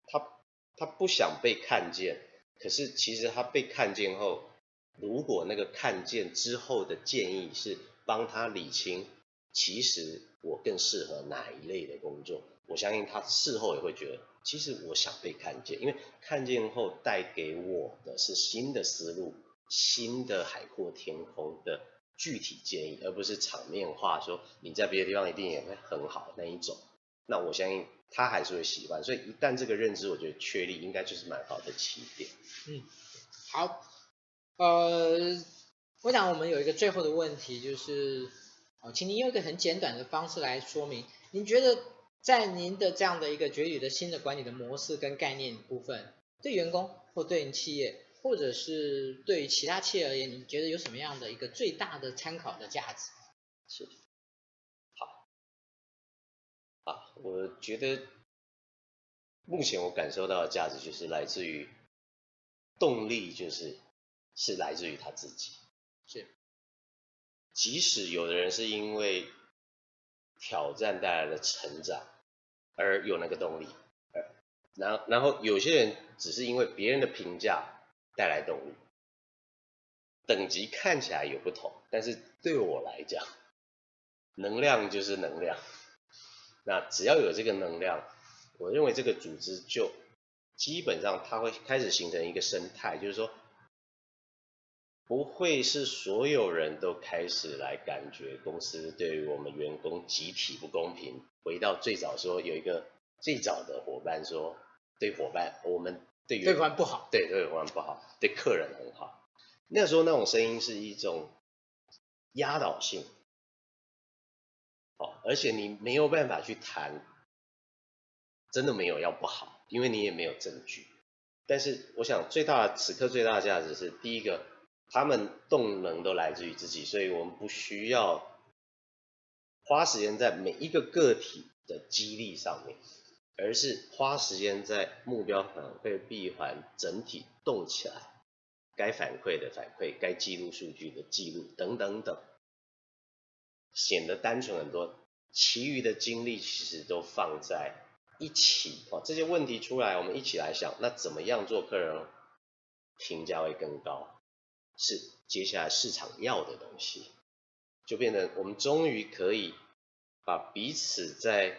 [0.08, 0.28] 他
[0.76, 2.20] 他不想被看见，
[2.60, 4.50] 可是其实他被看见后，
[4.98, 9.08] 如果那个看见之后的建议是帮他理清，
[9.52, 19.34] 其实我更适合哪一类的工作，我相信他事后也会觉得，其实我想被看见，因为看见后带给我的是新的思路、
[19.70, 21.82] 新的海阔天空的
[22.18, 26.78] 具体建议，而不是场面话说你在别的地方一定也会很好那一种。
[27.26, 32.30] 那我相信他还是会喜欢，所以一旦这个认知我觉得确立，应该就是蛮好的起点。
[32.68, 32.84] 嗯，
[33.52, 33.82] 好。
[34.58, 35.38] 呃，
[36.02, 38.28] 我想我们有一个最后的问题，就是，
[38.80, 41.78] 哦，请您用一个很简短的方式来说明，您觉得
[42.28, 53.12] 在您的这样的一个绝语的新的管理的模式跟概念部分，对员工或对企业，或者是对于其他企业而言，你觉得有什么样的一个最大的参考的价值？
[53.70, 53.88] 是，
[54.98, 58.06] 好，啊，我觉得
[59.46, 61.70] 目前我感受到的价值就是来自于
[62.78, 63.78] 动力，就是。
[64.40, 65.52] 是来自于他自己，
[66.06, 66.28] 是，
[67.54, 69.26] 即使有的人是因为
[70.40, 72.08] 挑战带来的成长
[72.78, 73.68] 而有那个动力，
[74.76, 77.66] 然后然后有些人只是因为别人的评价
[78.16, 78.74] 带来动力，
[80.26, 83.28] 等级看起来有不同，但是对我来讲，
[84.36, 85.58] 能量就是能量，
[86.64, 88.08] 那只要有这个能量，
[88.58, 89.92] 我认为这个组织就
[90.56, 93.30] 基本上它会开始形成一个生态，就是说。
[95.10, 101.24] 不会是所有人都开始来感觉公司对于我们员工集体不公平。
[101.48, 102.86] 回到最早说有一个
[103.22, 104.58] 最早的伙伴说，
[105.00, 109.26] 对伙伴我们对对伙伴不好，对对伙伴不好，对客人很好。
[109.70, 111.30] 那时候那种声音是一种
[112.34, 113.06] 压倒性，
[114.98, 117.02] 哦，而且你没有办法去谈，
[118.52, 120.86] 真的没有要不好，因为你也没有证据。
[121.46, 124.46] 但是我想最大此刻最大的价值是第一个。
[124.90, 128.26] 他们动能都来自于自己，所以我们不需要
[129.68, 132.78] 花时间在每一个个体的激励上面，
[133.38, 137.96] 而是花时间在目标反馈闭环整体动起来，
[138.78, 142.18] 该反馈的反馈，该记录数据的记录等等等，
[143.74, 145.04] 显得单纯很多。
[145.34, 147.76] 其余的精力其实都放在
[148.18, 152.08] 一起哦，这些问题出来，我们一起来想，那怎么样做客人
[152.98, 154.22] 评价会更高？
[154.78, 154.98] 是
[155.28, 157.12] 接下来市场要的东西，
[157.88, 159.56] 就变成我们终于可以
[160.24, 161.58] 把彼此在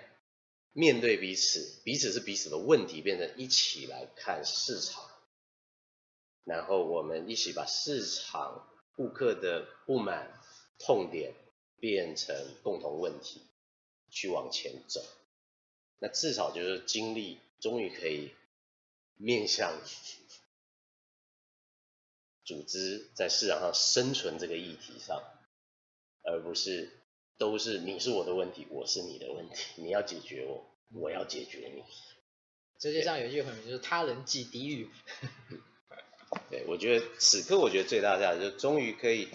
[0.72, 5.04] 面对彼此，彼此是彼此的问题，变成一起来看市场，
[6.44, 10.40] 然后我们一起把市场顾客的不满
[10.78, 11.34] 痛点
[11.80, 13.42] 变成共同问题，
[14.10, 15.04] 去往前走。
[15.98, 18.32] 那至少就是精力终于可以
[19.16, 19.80] 面向。
[22.44, 25.22] 组织在市场上生存这个议题上，
[26.30, 26.90] 而不是
[27.38, 31.82] 都是你是我的问题，我是你的问题，你要解决我，我要解决你。
[32.80, 34.88] 世界上有一句很名，就是他人即地狱。
[36.50, 39.28] 对，我觉得此刻我觉得最大的价值，就终于可以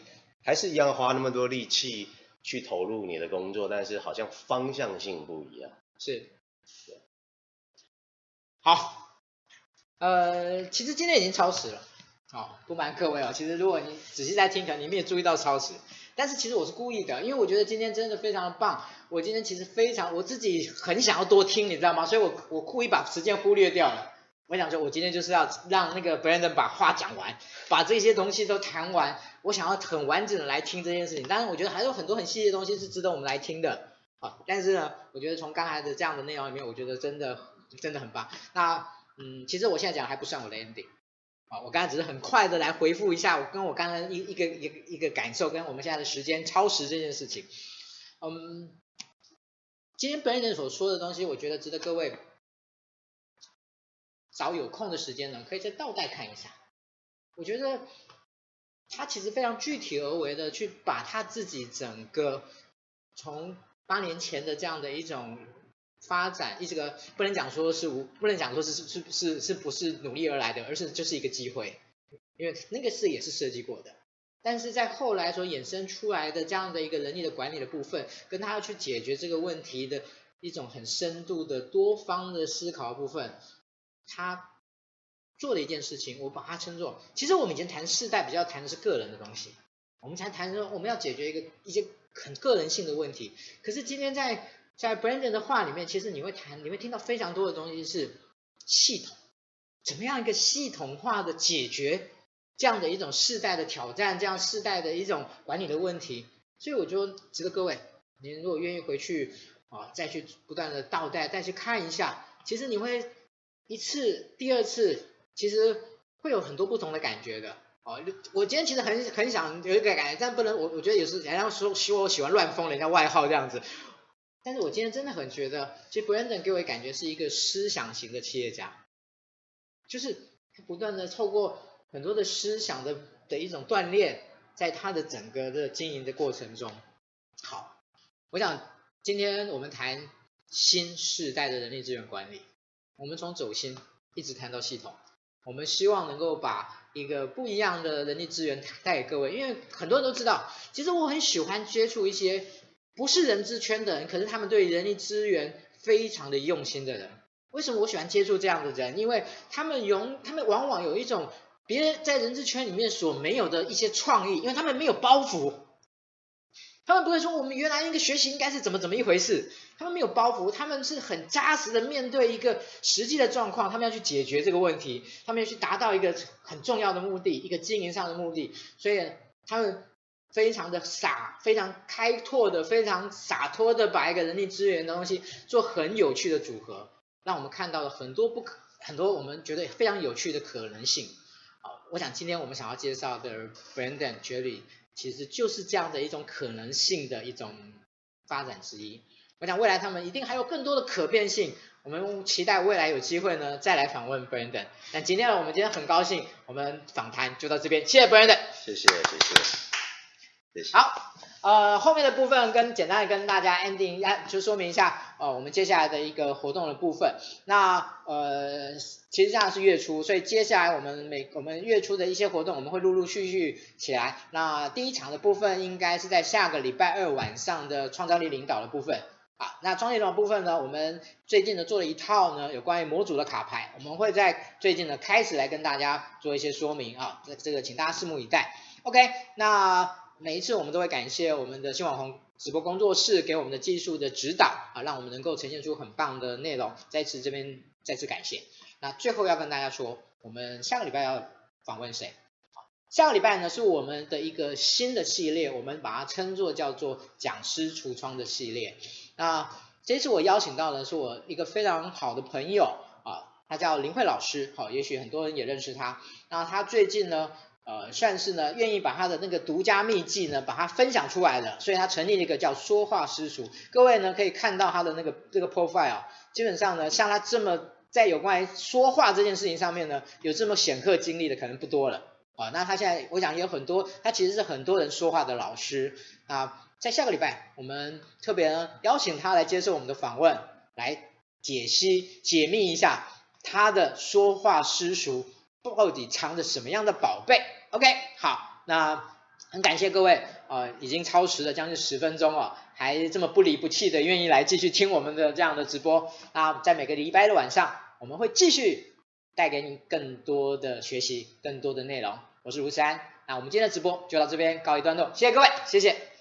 [0.43, 2.07] 还是一样花那么多力气
[2.43, 5.71] 去投入你的工作，但是好像方向性不一样。
[5.97, 6.19] 是。
[6.85, 7.01] 对。
[8.61, 9.19] 好，
[9.97, 11.81] 呃，其实今天已经超时了。
[12.31, 15.73] 哦，不瞒各位哦，其实如果你仔细在听，可能你没有注意到超时，
[16.15, 18.83] 但是其实我是故意的，因为我觉得今天真的非常的棒。
[19.09, 22.05] 我今天其实非常，我自己很想要多听，你知道吗？
[22.05, 24.11] 所以我我故意把时间忽略掉了。
[24.47, 27.37] 我想说，我今天就是要让那个 Brandon 把话讲完，
[27.69, 29.19] 把这些东西都谈完。
[29.41, 31.27] 我想要很完整的来听这件事情。
[31.27, 33.89] 当然，我觉得还有很多很细节的东西是值得我们来听的。
[34.19, 37.39] 好，但是呢，我觉得从刚才的这样的内容里面，我觉得真的
[37.81, 38.27] 真的很棒。
[38.53, 38.87] 那
[39.17, 40.85] 嗯，其实我现在讲还不算我的 ending。
[41.61, 47.45] 我刚才只是很快的来回复一下，我跟我刚才一一个一个一个感受，跟我们现在的时间超时这件事情。
[48.21, 48.79] 嗯，
[49.97, 52.17] 今天本人所说的东西，我觉得值得各位
[54.31, 56.53] 找有空的时间呢，可以再倒带看一下。
[57.35, 57.87] 我觉得
[58.89, 62.43] 他其实非常具体而为的去把他自己整个
[63.15, 65.37] 从八年前的这样的一种。
[66.07, 71.79] 发展一这个不能讲说是无，不能讲说是是是是是不是努力而来的，而是就是一个机会，
[72.37, 73.95] 因为那个事也是设计过的，
[74.41, 80.03] 但是在后来所衍生出来的这样的一个人力的管理的部分，跟他要去解决这个问题的
[80.41, 83.33] 一种很深度的多方的思考的部分，
[84.07, 84.49] 他
[85.37, 89.51] 做的一件事情，我把它称作，其实我们以前谈世代比较谈的是个人的东西，
[90.01, 93.31] 我们才谈说我们要解决一个一些很个人性的问题。
[93.61, 98.11] 可是今天在在 Brandon 的话里面，其实你会谈，你会听到非常多的东西是
[98.65, 99.15] 系统，
[99.83, 102.09] 怎么样一个系统化的解决
[102.57, 106.25] 这样的一种世代的挑战，这样世代的一种管理的问题。
[106.59, 107.79] 所以我就值得各位，
[108.21, 109.33] 您如果愿意回去
[109.69, 113.05] 啊，再去不断的倒带，再去看一下，其实你会
[113.67, 115.09] 一次、第二次。
[115.35, 115.81] 其实
[116.17, 117.99] 会有很多不同的感觉的哦。
[118.33, 123.59] 我今天其实很很想有一个感觉，但不能我我觉得有时人家说说我喜欢乱封人家外号这样子。
[124.43, 128.85] 但是我今天真的很觉得，其实 Brandon 给我的感觉是一个思想型的企业家，
[129.87, 130.13] 就是
[130.53, 131.59] 他不断的透过
[131.91, 132.97] 很多的思想的
[133.29, 134.21] 的一种锻炼，
[134.55, 136.71] 在他的整个的经营的过程中。
[137.41, 137.81] 好，
[138.31, 138.61] 我想
[139.01, 140.09] 今天我们谈
[140.49, 142.41] 新世代的人力资源管理，
[142.97, 143.77] 我们从走心
[144.13, 144.93] 一直谈到系统。
[145.45, 152.45] 我们希望能够把一个不一样的人力资源带给各位，因为很多人都知道，其实我很喜欢接触一些
[152.95, 157.09] 不是人资圈的人，可是他们对人力资源非常的用心的人。
[157.51, 158.97] 为什么我喜欢接触这样的人？
[158.97, 161.29] 因为他们用，他们往往有一种
[161.65, 165.53] 别人在人资圈里面所没有的一些创意，因为他们没有包袱。
[166.85, 179.11] 他们不会说我们原来一个学习应该是怎么怎么一回事，他们没有包袱，他们是很扎实的面对一个实际的状况，他们要去解决这个问题，他们要去达到一个很重要的目的，一个经营上的目的，所以
[179.47, 179.81] 他们
[180.33, 186.89] 非常的洒，非常开拓的，非常洒脱的把一个人力资源的东西做很有趣的组合，
[187.23, 191.07] 让我们看到了很多不可，很多我们觉得非常有趣的可能性。
[191.61, 194.61] 好，我想今天我们想要介绍的 Brandon Jerry。
[194.95, 197.51] 其实就是这样的一种可能性的一种
[198.27, 199.01] 发展之一。
[199.39, 201.55] 我想未来他们一定还有更多的可变性。
[201.81, 204.67] 我们期待未来有机会呢再来访问 Brandon。
[204.91, 208.37] 那今天呢，我们今天很高兴，我们访谈就到这边，谢谢 Brandon。
[208.63, 209.72] 谢谢，谢谢。
[210.73, 211.13] 好。
[211.41, 217.15] 呃，后面的部分跟简单的跟大家 ending 一就说明一下，呃，我们接下来的一个活动的部分。
[217.43, 218.73] 那呃，
[219.09, 224.15] 其实这样是月初，所以接下来我们每我们月初的一些活动，我们会陆陆续续起来。
[224.31, 229.01] 那第一场的部分应该是在下个礼拜二晚上的创造力领导的部分。
[229.35, 238.55] 啊，那创造力的部分呢，我们最近呢做了一套呢有关于模组的卡牌，我们会在最近呢开始来跟大家做一些说明啊，这这个请大家拭目以待。
[238.83, 240.02] OK，那。
[240.23, 246.71] 每一次我们都会感谢我们的新网红直播工作室给我们的技术的指导啊，让我们能够呈现出很棒的内容。
[246.87, 248.41] 在此这边再次感谢。
[248.79, 251.27] 那最后要跟大家说，我们下个礼拜要
[251.65, 252.13] 访问谁？
[252.89, 258.77] 下个礼拜呢是我们的一个新的系列，我们把它称作叫做讲师橱窗的系列。
[259.17, 259.49] 那
[259.83, 266.01] 这次我邀请到的是我一个非常好的朋友啊，他叫林慧老师，好，也许很多人也认识他。
[266.29, 267.33] 那他最近呢，
[267.65, 273.49] 呃，算是呢，愿意把他的那个独家秘技呢，把它分享出来了，所以他成立了一个叫说话师塾。
[273.71, 276.03] 各位呢可以看到他的那个这个 profile，
[276.33, 282.03] 基本上呢，像他这么在有关于说话这件事情上面呢，有这么显赫经历的可能不多了
[282.35, 282.49] 啊。
[282.49, 285.95] 那他现在我想也有很多，他其实是很多人说话的老师
[286.27, 286.59] 啊。
[286.79, 290.37] 在下个礼拜，我们特别邀请他来接受我们的访问，
[290.75, 290.97] 来
[291.41, 293.07] 解析解密一下
[293.41, 295.25] 他的说话师塾。
[295.63, 297.41] 到底藏着什么样的宝贝
[297.71, 297.87] ？OK，
[298.17, 299.01] 好，那
[299.49, 306.11] 很感谢各位，呃，已经超时了将近十分钟哦，还这么不离不弃的愿意来继续听我们的这样的直播。
[306.33, 308.93] 那在每个礼拜的晚上，我们会继续
[309.35, 312.19] 带给你更多的学习，更多的内容。
[312.43, 312.99] 我是卢山，
[313.29, 316.12] 那我们今天的直播就到这边告一段落，谢谢各位，谢谢。